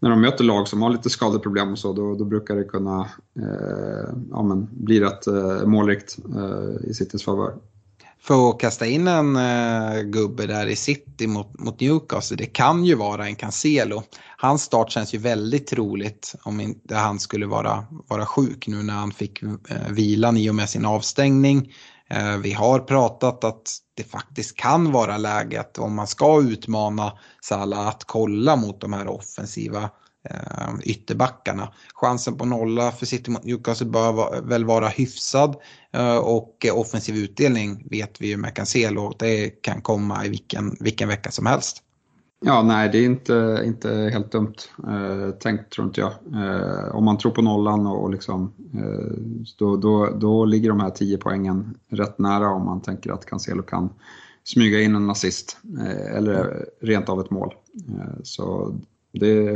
när 0.00 0.10
de 0.10 0.20
möter 0.20 0.44
lag 0.44 0.68
som 0.68 0.82
har 0.82 0.90
lite 0.90 1.10
skadeproblem 1.10 1.72
och 1.72 1.78
så, 1.78 1.92
då, 1.92 2.14
då 2.14 2.24
brukar 2.24 2.56
det 2.56 2.64
kunna 2.64 3.00
eh, 3.40 4.14
ja, 4.30 4.42
men, 4.42 4.68
bli 4.70 5.00
rätt 5.00 5.26
eh, 5.26 5.66
målrikt 5.66 6.18
eh, 6.36 6.90
i 6.90 6.94
Citys 6.94 7.24
favör 7.24 7.52
för 8.22 8.50
att 8.50 8.60
kasta 8.60 8.86
in 8.86 9.08
en 9.08 9.36
eh, 9.36 10.02
gubbe 10.02 10.46
där 10.46 10.66
i 10.66 10.76
city 10.76 11.26
mot, 11.26 11.58
mot 11.58 11.80
Newcastle. 11.80 12.36
Det 12.36 12.46
kan 12.46 12.84
ju 12.84 12.94
vara 12.94 13.26
en 13.26 13.36
Cancelo. 13.36 14.02
Hans 14.36 14.62
start 14.62 14.90
känns 14.90 15.14
ju 15.14 15.18
väldigt 15.18 15.66
troligt 15.66 16.34
om 16.42 16.60
inte 16.60 16.94
han 16.94 17.18
skulle 17.18 17.46
vara, 17.46 17.84
vara 18.08 18.26
sjuk 18.26 18.66
nu 18.66 18.82
när 18.82 18.94
han 18.94 19.12
fick 19.12 19.42
eh, 19.42 19.48
vilan 19.90 20.36
i 20.36 20.50
och 20.50 20.54
med 20.54 20.68
sin 20.68 20.86
avstängning. 20.86 21.72
Eh, 22.10 22.36
vi 22.36 22.52
har 22.52 22.78
pratat 22.78 23.44
att 23.44 23.76
det 23.94 24.04
faktiskt 24.04 24.56
kan 24.56 24.92
vara 24.92 25.18
läget 25.18 25.78
om 25.78 25.94
man 25.94 26.06
ska 26.06 26.42
utmana 26.42 27.18
Salah 27.42 27.88
att 27.88 28.04
kolla 28.04 28.56
mot 28.56 28.80
de 28.80 28.92
här 28.92 29.08
offensiva 29.08 29.90
eh, 30.30 30.74
ytterbackarna. 30.82 31.72
Chansen 31.94 32.38
på 32.38 32.44
nolla 32.44 32.92
för 32.92 33.06
City 33.06 33.30
mot 33.30 33.44
Newcastle 33.44 33.86
bör 33.86 34.40
väl 34.42 34.64
vara 34.64 34.88
hyfsad 34.88 35.56
eh, 35.92 36.16
och 36.16 36.66
offensiv 36.72 37.16
utdelning 37.16 37.86
vet 37.90 38.20
vi 38.20 38.28
ju 38.28 38.36
med 38.36 38.54
Cancelo. 38.54 39.14
Det 39.18 39.50
kan 39.50 39.82
komma 39.82 40.26
i 40.26 40.28
vilken, 40.28 40.76
vilken 40.80 41.08
vecka 41.08 41.30
som 41.30 41.46
helst. 41.46 41.82
Ja, 42.44 42.62
nej, 42.62 42.88
det 42.88 42.98
är 42.98 43.04
inte, 43.04 43.62
inte 43.64 43.88
helt 44.12 44.32
dumt 44.32 44.54
eh, 44.88 45.30
tänkt 45.30 45.72
tror 45.72 45.86
inte 45.86 46.00
jag. 46.00 46.12
Eh, 46.34 46.94
om 46.94 47.04
man 47.04 47.18
tror 47.18 47.32
på 47.32 47.42
nollan 47.42 47.86
och, 47.86 48.02
och 48.02 48.10
liksom, 48.10 48.52
eh, 48.74 49.16
då, 49.58 49.76
då, 49.76 50.10
då 50.20 50.44
ligger 50.44 50.68
de 50.68 50.80
här 50.80 50.90
10 50.90 51.18
poängen 51.18 51.74
rätt 51.88 52.18
nära 52.18 52.48
om 52.48 52.64
man 52.64 52.80
tänker 52.80 53.12
att 53.12 53.26
Cancelo 53.26 53.62
kan 53.62 53.90
smyga 54.44 54.80
in 54.80 54.94
en 54.94 55.10
assist 55.10 55.58
eh, 55.78 56.16
eller 56.16 56.66
rent 56.80 57.08
av 57.08 57.20
ett 57.20 57.30
mål. 57.30 57.54
Eh, 57.88 58.20
så 58.22 58.74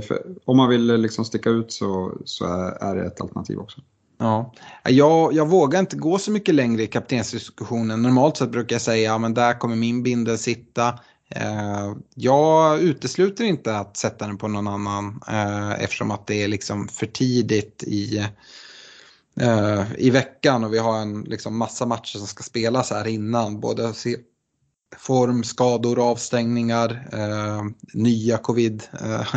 för, 0.09 0.23
om 0.45 0.57
man 0.57 0.69
vill 0.69 0.87
liksom 0.87 1.25
sticka 1.25 1.51
ut 1.51 1.73
så, 1.73 2.13
så 2.25 2.45
är, 2.81 2.97
det 2.97 3.05
ett 3.05 3.21
alternativ 3.21 3.59
också. 3.59 3.81
Ja. 4.19 4.53
Jag, 4.85 5.33
jag 5.33 5.49
vågar 5.49 5.81
inte 5.81 5.97
gå 5.97 6.19
så 6.19 6.31
mycket 6.31 6.55
längre 6.55 6.83
i 6.83 6.87
kaptensdiskussionen. 6.87 8.03
Normalt 8.03 8.37
sett 8.37 8.51
brukar 8.51 8.75
jag 8.75 8.83
säga 8.83 9.15
att 9.15 9.23
ja, 9.23 9.29
där 9.29 9.59
kommer 9.59 9.77
min 9.77 10.03
bindel 10.03 10.39
sitta. 10.39 10.99
Eh, 11.31 11.93
jag 12.15 12.81
utesluter 12.81 13.45
inte 13.45 13.77
att 13.77 13.97
sätta 13.97 14.27
den 14.27 14.39
på 14.39 14.49
någon 14.49 14.69
annan 14.69 15.21
eh, 15.29 15.83
eftersom 15.85 16.11
att 16.11 16.27
det 16.27 16.43
är 16.43 16.49
liksom 16.49 16.89
för 16.89 17.07
tidigt 17.07 17.83
i, 17.87 18.19
eh, 19.41 19.85
i 19.99 20.11
veckan 20.11 20.65
och 20.65 20.75
vi 20.75 20.79
har 20.79 20.99
en 20.99 21.23
liksom, 21.23 21.59
massa 21.59 21.87
matcher 21.87 22.19
som 22.19 22.27
ska 22.27 22.43
spelas 22.43 22.91
här 22.91 23.07
innan. 23.07 23.61
Både 23.61 23.95
form, 24.99 25.45
skador, 25.45 26.11
avstängningar, 26.11 27.09
eh, 27.13 27.63
nya 27.93 28.39
covid, 28.39 28.83
eh, 29.01 29.35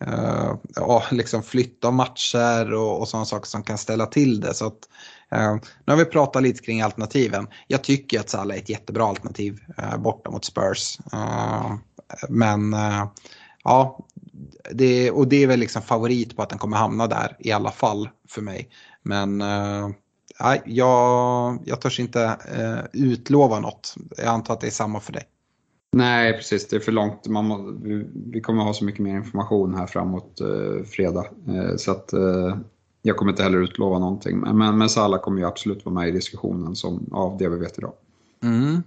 eh, 0.00 0.54
ja, 0.74 1.04
liksom 1.10 1.42
flytt 1.42 1.84
av 1.84 1.94
matcher 1.94 2.72
och, 2.72 3.00
och 3.00 3.08
sådana 3.08 3.26
saker 3.26 3.46
som 3.46 3.62
kan 3.62 3.78
ställa 3.78 4.06
till 4.06 4.40
det. 4.40 4.54
Så 4.54 4.66
att, 4.66 4.88
Ehm, 5.30 5.60
nu 5.84 5.92
har 5.92 5.96
vi 5.96 6.04
pratat 6.04 6.42
lite 6.42 6.62
kring 6.62 6.80
alternativen. 6.80 7.48
Jag 7.66 7.84
tycker 7.84 8.20
att 8.20 8.30
Salah 8.30 8.56
är 8.56 8.60
ett 8.60 8.68
jättebra 8.68 9.04
alternativ 9.04 9.60
eh, 9.78 9.98
borta 9.98 10.30
mot 10.30 10.44
Spurs. 10.44 10.98
Ehm, 11.12 11.78
men 12.28 12.74
eh, 12.74 13.06
ja, 13.64 14.06
det, 14.72 15.10
och 15.10 15.28
det 15.28 15.42
är 15.42 15.46
väl 15.46 15.60
liksom 15.60 15.82
favorit 15.82 16.36
på 16.36 16.42
att 16.42 16.50
den 16.50 16.58
kommer 16.58 16.76
hamna 16.76 17.06
där 17.06 17.36
i 17.38 17.52
alla 17.52 17.70
fall 17.70 18.08
för 18.28 18.42
mig. 18.42 18.68
Men 19.02 19.40
eh, 19.40 19.88
nej, 20.40 20.62
jag, 20.64 21.58
jag 21.64 21.80
törs 21.80 22.00
inte 22.00 22.22
eh, 22.58 23.00
utlova 23.02 23.60
något. 23.60 23.94
Jag 24.16 24.26
antar 24.26 24.54
att 24.54 24.60
det 24.60 24.66
är 24.66 24.70
samma 24.70 25.00
för 25.00 25.12
dig. 25.12 25.22
Nej, 25.92 26.32
precis. 26.32 26.68
Det 26.68 26.76
är 26.76 26.80
för 26.80 26.92
långt. 26.92 27.26
Man 27.28 27.44
må, 27.44 27.70
vi, 27.82 28.06
vi, 28.32 28.40
kommer 28.40 28.62
ha 28.64 28.72
så 28.72 28.84
mycket 28.84 29.00
mer 29.00 29.16
information 29.16 29.74
här 29.74 29.86
framåt 29.86 30.40
eh, 30.40 30.84
fredag. 30.84 31.24
Eh, 31.48 31.76
så 31.76 31.90
att 31.90 32.12
eh, 32.12 32.56
jag 33.02 33.16
kommer 33.16 33.32
inte 33.32 33.42
heller 33.42 33.58
utlova 33.58 33.98
någonting. 33.98 34.38
Men, 34.40 34.78
men 34.78 34.88
Sala 34.88 35.18
kommer 35.18 35.40
ju 35.40 35.46
absolut 35.46 35.84
vara 35.84 35.94
med 35.94 36.08
i 36.08 36.10
diskussionen 36.10 36.76
som, 36.76 37.08
av 37.12 37.38
det 37.38 37.48
vi 37.48 37.56
vet 37.56 37.78
idag. 37.78 37.92
Mm. 38.42 38.82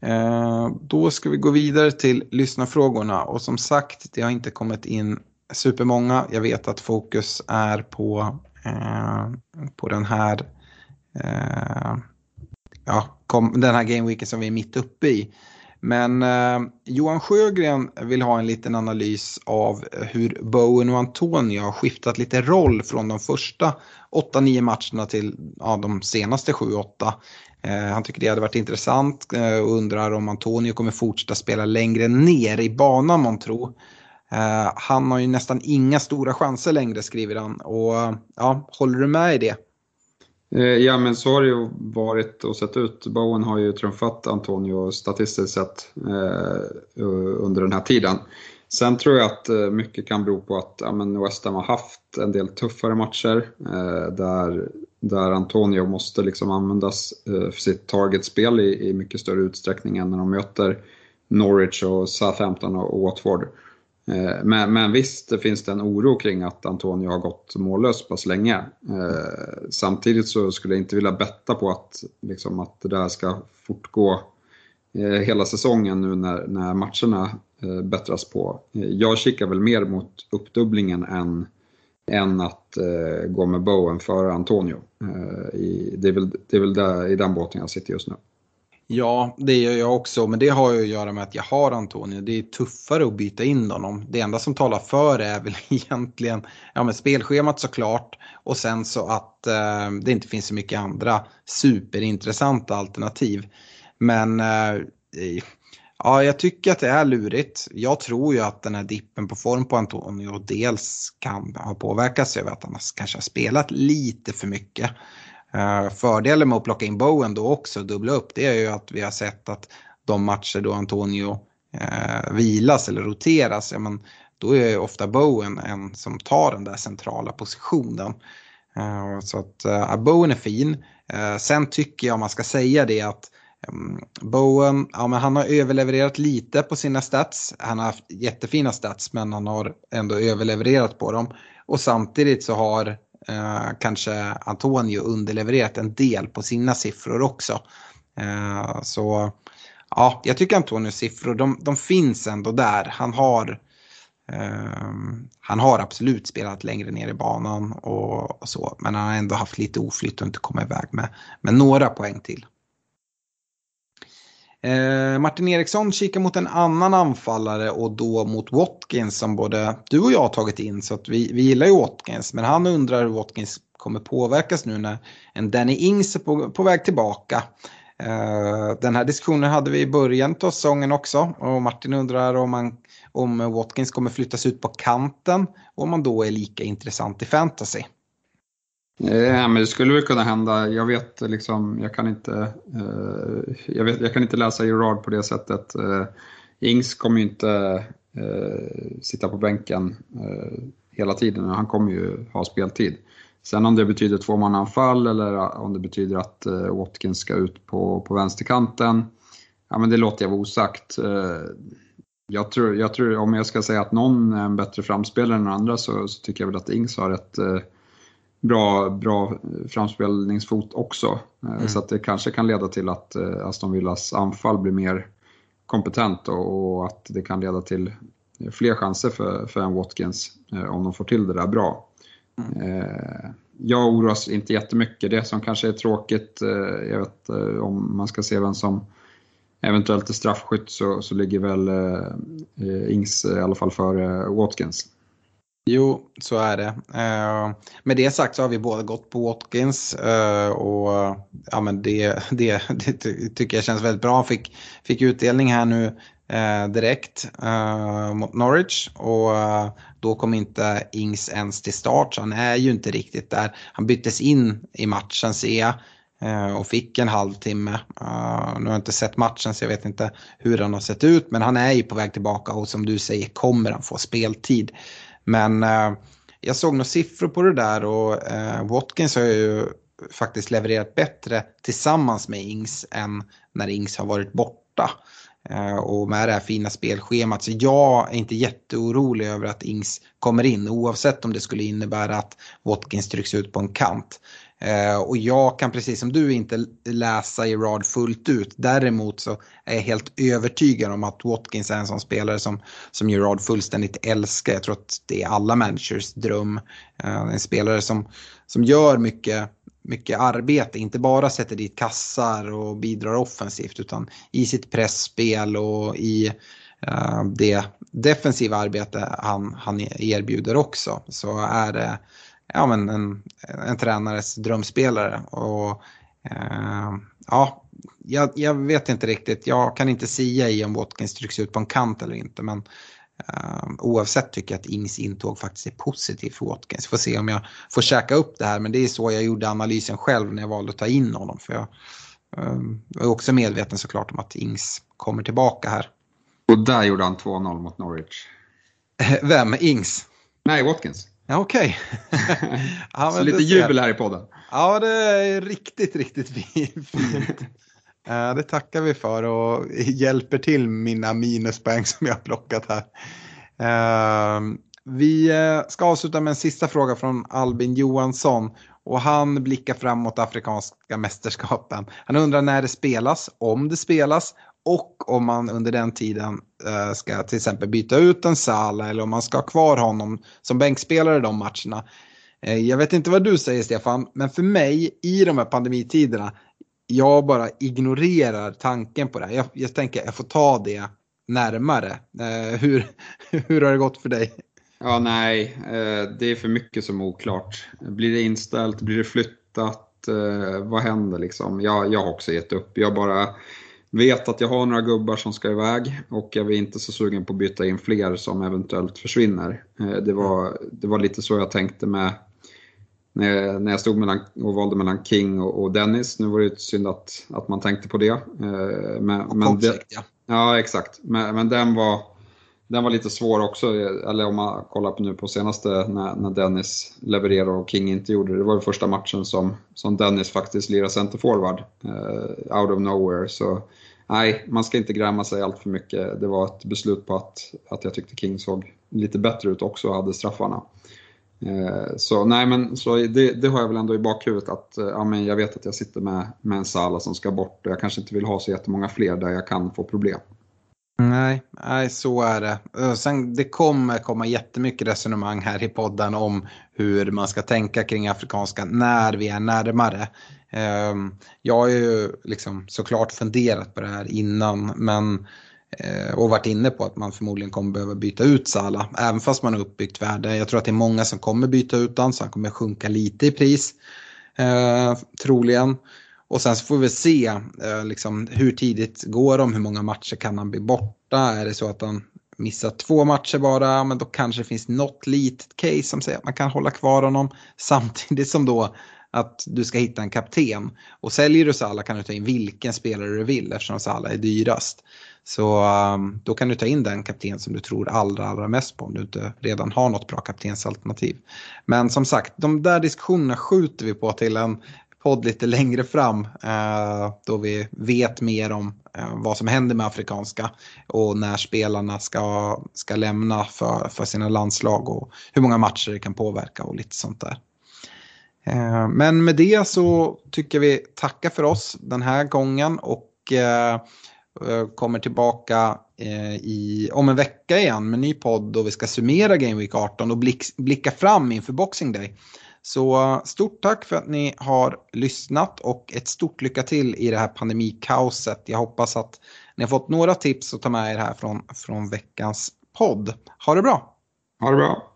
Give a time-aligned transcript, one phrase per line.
[0.00, 3.22] Eh, då ska vi gå vidare till lyssnarfrågorna.
[3.22, 5.18] Och som sagt, det har inte kommit in
[5.52, 6.26] supermånga.
[6.30, 9.32] Jag vet att fokus är på, eh,
[9.76, 10.46] på den här
[11.20, 11.96] Eh,
[12.84, 15.34] ja, kom, den här gameweeken som vi är mitt uppe i.
[15.86, 21.72] Men eh, Johan Sjögren vill ha en liten analys av hur Bowen och Antonio har
[21.72, 23.74] skiftat lite roll från de första
[24.34, 26.84] 8-9 matcherna till ja, de senaste 7-8.
[27.62, 31.64] Eh, han tycker det hade varit intressant eh, och undrar om Antonio kommer fortsätta spela
[31.64, 33.72] längre ner i banan man tror.
[34.32, 39.06] Eh, han har ju nästan inga stora chanser längre skriver han och ja, håller du
[39.06, 39.65] med i det?
[40.50, 43.06] Eh, ja men så har det ju varit och sett ut.
[43.06, 47.04] Bowen har ju trumfat Antonio statistiskt sett eh,
[47.40, 48.16] under den här tiden.
[48.68, 51.62] Sen tror jag att eh, mycket kan bero på att ja, men West Ham har
[51.62, 54.68] haft en del tuffare matcher eh, där,
[55.00, 60.10] där Antonio måste liksom användas eh, för sitt targetspel i, i mycket större utsträckning än
[60.10, 60.78] när de möter
[61.28, 63.48] Norwich och Southampton och Watford.
[64.10, 67.98] Eh, men, men visst det finns det en oro kring att Antonio har gått mållös
[67.98, 68.56] så pass länge.
[68.88, 73.42] Eh, samtidigt så skulle jag inte vilja betta på att, liksom, att det där ska
[73.66, 74.20] fortgå
[74.92, 77.30] eh, hela säsongen nu när, när matcherna
[77.62, 78.60] eh, bättras på.
[78.72, 81.46] Eh, jag kikar väl mer mot uppdubblingen än,
[82.10, 82.78] än att
[83.28, 84.76] gå med Bowen före Antonio.
[85.96, 88.14] det är väl, det är väl där, i den båten jag sitter just nu.
[88.88, 90.26] Ja, det gör jag också.
[90.26, 92.20] Men det har ju att göra med att jag har Antonio.
[92.20, 94.06] Det är tuffare att byta in honom.
[94.08, 98.18] Det enda som talar för är väl egentligen ja, men spelschemat såklart.
[98.44, 103.46] Och sen så att eh, det inte finns så mycket andra superintressanta alternativ.
[103.98, 104.82] Men eh,
[105.98, 107.68] ja, jag tycker att det är lurigt.
[107.70, 112.36] Jag tror ju att den här dippen på form på Antonio dels kan ha påverkats
[112.36, 114.90] över att han kanske har spelat lite för mycket.
[115.56, 118.92] Eh, fördelen med att plocka in Bowen då också, dubbla upp, det är ju att
[118.92, 119.68] vi har sett att
[120.04, 121.38] de matcher då Antonio
[121.72, 124.02] eh, vilas eller roteras, ja, men
[124.38, 128.14] då är ju ofta Bowen en som tar den där centrala positionen.
[128.76, 130.84] Eh, så att eh, Bowen är fin.
[131.12, 133.30] Eh, sen tycker jag man ska säga det att
[133.68, 137.54] mm, Bowen, ja men han har överlevererat lite på sina stats.
[137.58, 141.28] Han har haft jättefina stats men han har ändå överlevererat på dem.
[141.66, 142.96] Och samtidigt så har
[143.28, 147.62] Eh, kanske Antonio underlevererat en del på sina siffror också.
[148.18, 149.32] Eh, så
[149.90, 152.84] ja, jag tycker Antonios siffror, de, de finns ändå där.
[152.84, 153.60] Han har
[154.32, 154.90] eh,
[155.40, 159.34] han har absolut spelat längre ner i banan och, och, så, men han har ändå
[159.34, 161.08] haft lite oflytt och inte kommit iväg med,
[161.40, 162.46] med några poäng till.
[164.66, 170.00] Eh, Martin Eriksson kikar mot en annan anfallare och då mot Watkins som både du
[170.00, 173.02] och jag har tagit in så att vi, vi gillar ju Watkins men han undrar
[173.02, 174.98] hur Watkins kommer påverkas nu när
[175.34, 177.42] en Danny Ings är på, på väg tillbaka.
[177.98, 182.50] Eh, den här diskussionen hade vi i början av säsongen också och Martin undrar om
[182.50, 182.76] man
[183.12, 187.24] om Watkins kommer flyttas ut på kanten och om man då är lika intressant i
[187.24, 187.82] fantasy.
[188.98, 190.68] Ja, men det skulle väl kunna hända.
[190.68, 195.10] Jag vet liksom, jag kan inte, eh, jag, vet, jag kan inte läsa Gerard på
[195.10, 195.74] det sättet.
[195.74, 196.04] Eh,
[196.60, 197.84] Ings kommer ju inte
[198.16, 202.96] eh, sitta på bänken eh, hela tiden, han kommer ju ha speltid.
[203.42, 208.00] Sen om det betyder tvåmannaanfall eller om det betyder att eh, Watkins ska ut på,
[208.00, 209.04] på vänsterkanten,
[209.70, 210.98] ja men det låter jag vara osagt.
[210.98, 211.40] Eh,
[212.28, 215.46] jag tror, jag tror, om jag ska säga att någon är en bättre framspelare än
[215.46, 217.58] andra så, så tycker jag väl att Ings har ett eh,
[218.40, 221.18] bra, bra framspelningsfot också.
[221.42, 221.68] Eh, mm.
[221.68, 225.06] Så att det kanske kan leda till att eh, Aston Villas anfall blir mer
[225.66, 227.92] kompetent och, att det kan leda till
[228.50, 231.88] fler chanser för, för en Watkins eh, om de får till det där bra.
[232.54, 232.86] Mm.
[233.58, 235.10] Jag oroas inte jättemycket.
[235.10, 236.38] Det som kanske är tråkigt,
[236.90, 237.28] jag vet
[237.60, 238.86] om man ska se vem som
[239.60, 241.70] eventuellt är straffskytt så, så ligger väl
[242.88, 244.88] Ings i alla fall före Watkins.
[245.70, 246.74] Jo, så är det.
[246.94, 247.50] Eh,
[247.82, 251.16] med det sagt så har vi båda gått på Watkins eh, och
[251.50, 252.98] ja, men det, det, det,
[253.34, 254.14] tycker jag känns väldigt bra.
[254.14, 255.86] Han fick, fick utdelning här nu
[256.28, 262.20] eh, direkt eh, mot Norwich och eh, då kom inte Ings ens till start så
[262.20, 263.56] han är ju inte riktigt där.
[263.72, 265.74] Han byttes in i matchen ser jag
[266.20, 267.70] Eh, och fick en halvtimme.
[268.00, 271.04] Uh, nu har jag inte sett matchen så jag vet inte hur han har sett
[271.04, 273.98] ut men han är ju på väg tillbaka och som du säger kommer han få
[273.98, 274.72] speltid.
[275.26, 275.92] Men eh,
[276.40, 279.66] jag såg några siffror på det där och eh, Watkins har ju
[280.10, 283.22] faktiskt levererat bättre tillsammans med Ings än
[283.54, 284.90] när Ings har varit borta.
[285.50, 290.00] Eh, och med det här fina spelschemat så jag är inte jätteorolig över att Ings
[290.18, 294.20] kommer in oavsett om det skulle innebära att Watkins trycks ut på en kant.
[294.60, 298.54] Eh, och jag kan precis som du inte läsa i rad fullt ut.
[298.56, 299.30] Däremot så
[299.64, 304.06] är jag helt övertygad om att Watkins är en sån spelare som, som Gerard fullständigt
[304.06, 304.52] älskar.
[304.52, 306.60] Jag tror att det är alla managers dröm.
[307.04, 308.08] Eh, en spelare som,
[308.46, 309.50] som gör mycket,
[309.82, 315.96] mycket arbete, inte bara sätter dit kassar och bidrar offensivt utan i sitt pressspel och
[315.96, 316.26] i
[316.82, 321.98] eh, det defensiva arbete han, han erbjuder också så är det
[322.54, 323.22] ja, men en,
[323.66, 325.22] en tränares drömspelare.
[325.30, 325.82] Och,
[326.30, 326.92] eh,
[327.26, 327.62] ja,
[328.04, 331.58] jag, jag, vet inte riktigt, jag kan inte säga i om Watkins trycks ut på
[331.58, 332.42] en kant eller inte.
[332.42, 332.62] Men
[333.28, 336.86] eh, oavsett tycker jag att Ings intåg faktiskt är positivt för Watkins.
[336.86, 337.40] Får se om jag
[337.70, 340.48] får käka upp det här, men det är så jag gjorde analysen själv när jag
[340.48, 341.38] valde att ta in honom.
[341.38, 341.66] För jag,
[342.36, 345.90] eh, är också medveten såklart om att Ings kommer tillbaka här.
[346.48, 348.26] Och där gjorde han 2-0 mot Norwich.
[349.22, 349.54] Vem?
[349.60, 350.06] Ings?
[350.44, 351.08] Nej, Watkins.
[351.26, 351.78] Ja, Okej.
[352.12, 352.60] Okay.
[352.92, 354.20] ja, Så lite jubel här i podden.
[354.50, 356.88] Ja, det är riktigt, riktigt fint.
[358.36, 362.82] det tackar vi för och hjälper till mina minuspoäng som jag har plockat här.
[363.58, 368.50] Ehm, vi eh, ska avsluta med en sista fråga från Albin Johansson.
[368.84, 371.86] Och han blickar fram mot Afrikanska mästerskapen.
[372.06, 374.34] Han undrar när det spelas, om det spelas
[374.66, 379.02] och om man under den tiden eh, ska till exempel byta ut en Sala eller
[379.02, 381.84] om man ska ha kvar honom som bänkspelare de matcherna.
[382.42, 386.32] Eh, jag vet inte vad du säger Stefan, men för mig i de här pandemitiderna,
[386.86, 389.32] jag bara ignorerar tanken på det.
[389.32, 390.82] Jag, jag tänker jag får ta det
[391.28, 391.90] närmare.
[392.20, 392.86] Eh, hur,
[393.30, 394.32] hur har det gått för dig?
[394.78, 397.68] Ja, nej, eh, det är för mycket som är oklart.
[397.80, 398.80] Blir det inställt?
[398.80, 400.08] Blir det flyttat?
[400.08, 401.60] Eh, vad händer liksom?
[401.60, 402.78] Jag, jag har också gett upp.
[402.78, 403.28] Jag bara
[403.90, 407.24] vet att jag har några gubbar som ska iväg och jag är inte så sugen
[407.24, 409.64] på att byta in fler som eventuellt försvinner.
[409.80, 412.12] Eh, det var, det var lite så jag tänkte med,
[413.12, 416.18] när jag, stod mellan, och valde mellan King och, Dennis.
[416.18, 418.08] Nu var det synd att, att man tänkte på det.
[418.08, 419.80] Eh, men, men det.
[420.26, 421.00] Ja, exakt.
[421.02, 422.00] Men, men den, var,
[422.68, 423.66] den var lite svår också.
[424.08, 428.12] Eller om man kollar på nu på senaste när, när Dennis levererade och King inte
[428.12, 428.38] gjorde det.
[428.38, 431.62] Det var ju första matchen som, som Dennis faktiskt lirade centerforward.
[431.84, 433.28] Eh, out of nowhere.
[433.28, 433.62] Så
[434.06, 436.20] nej, man ska inte gräma sig allt för mycket.
[436.20, 437.38] Det var ett beslut på att,
[437.68, 440.62] att jag tyckte King såg lite bättre ut också och hade straffarna.
[441.40, 444.86] Eh, Så nej men så det, det har jag väl ändå i bakhuvudet att eh,
[444.86, 447.72] ja, men jag vet att jag sitter med, med en Sala som ska bort och
[447.72, 450.20] jag kanske inte vill ha så jättemånga fler där jag kan få problem.
[450.98, 452.58] Nej, nej, så är det.
[452.78, 457.84] Eh, sen, det kommer komma jättemycket resonemang här i podden om hur man ska tänka
[457.84, 460.08] kring afrikanska när vi är närmare.
[460.50, 465.26] Ehm, jag har ju liksom såklart funderat på det här innan men
[465.78, 468.86] eh, och varit inne på att man förmodligen kommer behöva byta ut Salah.
[468.98, 470.36] Även fast man har uppbyggt värde.
[470.36, 472.88] Jag tror att det är många som kommer byta ut den så han kommer sjunka
[472.88, 473.74] lite i pris.
[474.36, 475.76] Eh, troligen.
[476.28, 477.26] Och sen så får vi se
[477.62, 481.18] eh, liksom, hur tidigt går de, hur många matcher kan han bli borta.
[481.18, 482.04] Är det så att han
[482.36, 486.18] missar två matcher bara, ja, men då kanske det finns något litet case som säger
[486.18, 487.30] att man kan hålla kvar honom.
[487.56, 488.74] Samtidigt som då
[489.10, 490.70] att du ska hitta en kapten.
[491.00, 494.16] Och säljer du Salah kan du ta in vilken spelare du vill eftersom Salah är
[494.16, 494.84] dyrast.
[495.24, 495.64] Så
[495.94, 498.84] um, då kan du ta in den kapten som du tror allra, allra mest på
[498.84, 501.16] om du inte redan har något bra kaptensalternativ.
[501.66, 504.62] Men som sagt, de där diskussionerna skjuter vi på till en
[505.06, 509.86] podd lite längre fram eh, då vi vet mer om eh, vad som händer med
[509.86, 510.50] afrikanska
[510.86, 515.98] och när spelarna ska, ska lämna för, för sina landslag och hur många matcher det
[515.98, 517.38] kan påverka och lite sånt där.
[518.46, 523.12] Eh, men med det så tycker vi tacka för oss den här gången och
[524.74, 525.78] kommer tillbaka
[526.40, 530.10] i, om en vecka igen med ny podd då vi ska summera Game Week 18
[530.10, 532.16] och blick, blicka fram inför Boxing Day.
[532.68, 537.18] Så stort tack för att ni har lyssnat och ett stort lycka till i det
[537.18, 538.42] här pandemikaoset.
[538.46, 539.20] Jag hoppas att
[539.56, 543.14] ni har fått några tips att ta med er här från, från veckans podd.
[543.46, 543.96] Ha det bra!
[544.40, 544.95] Ha det bra!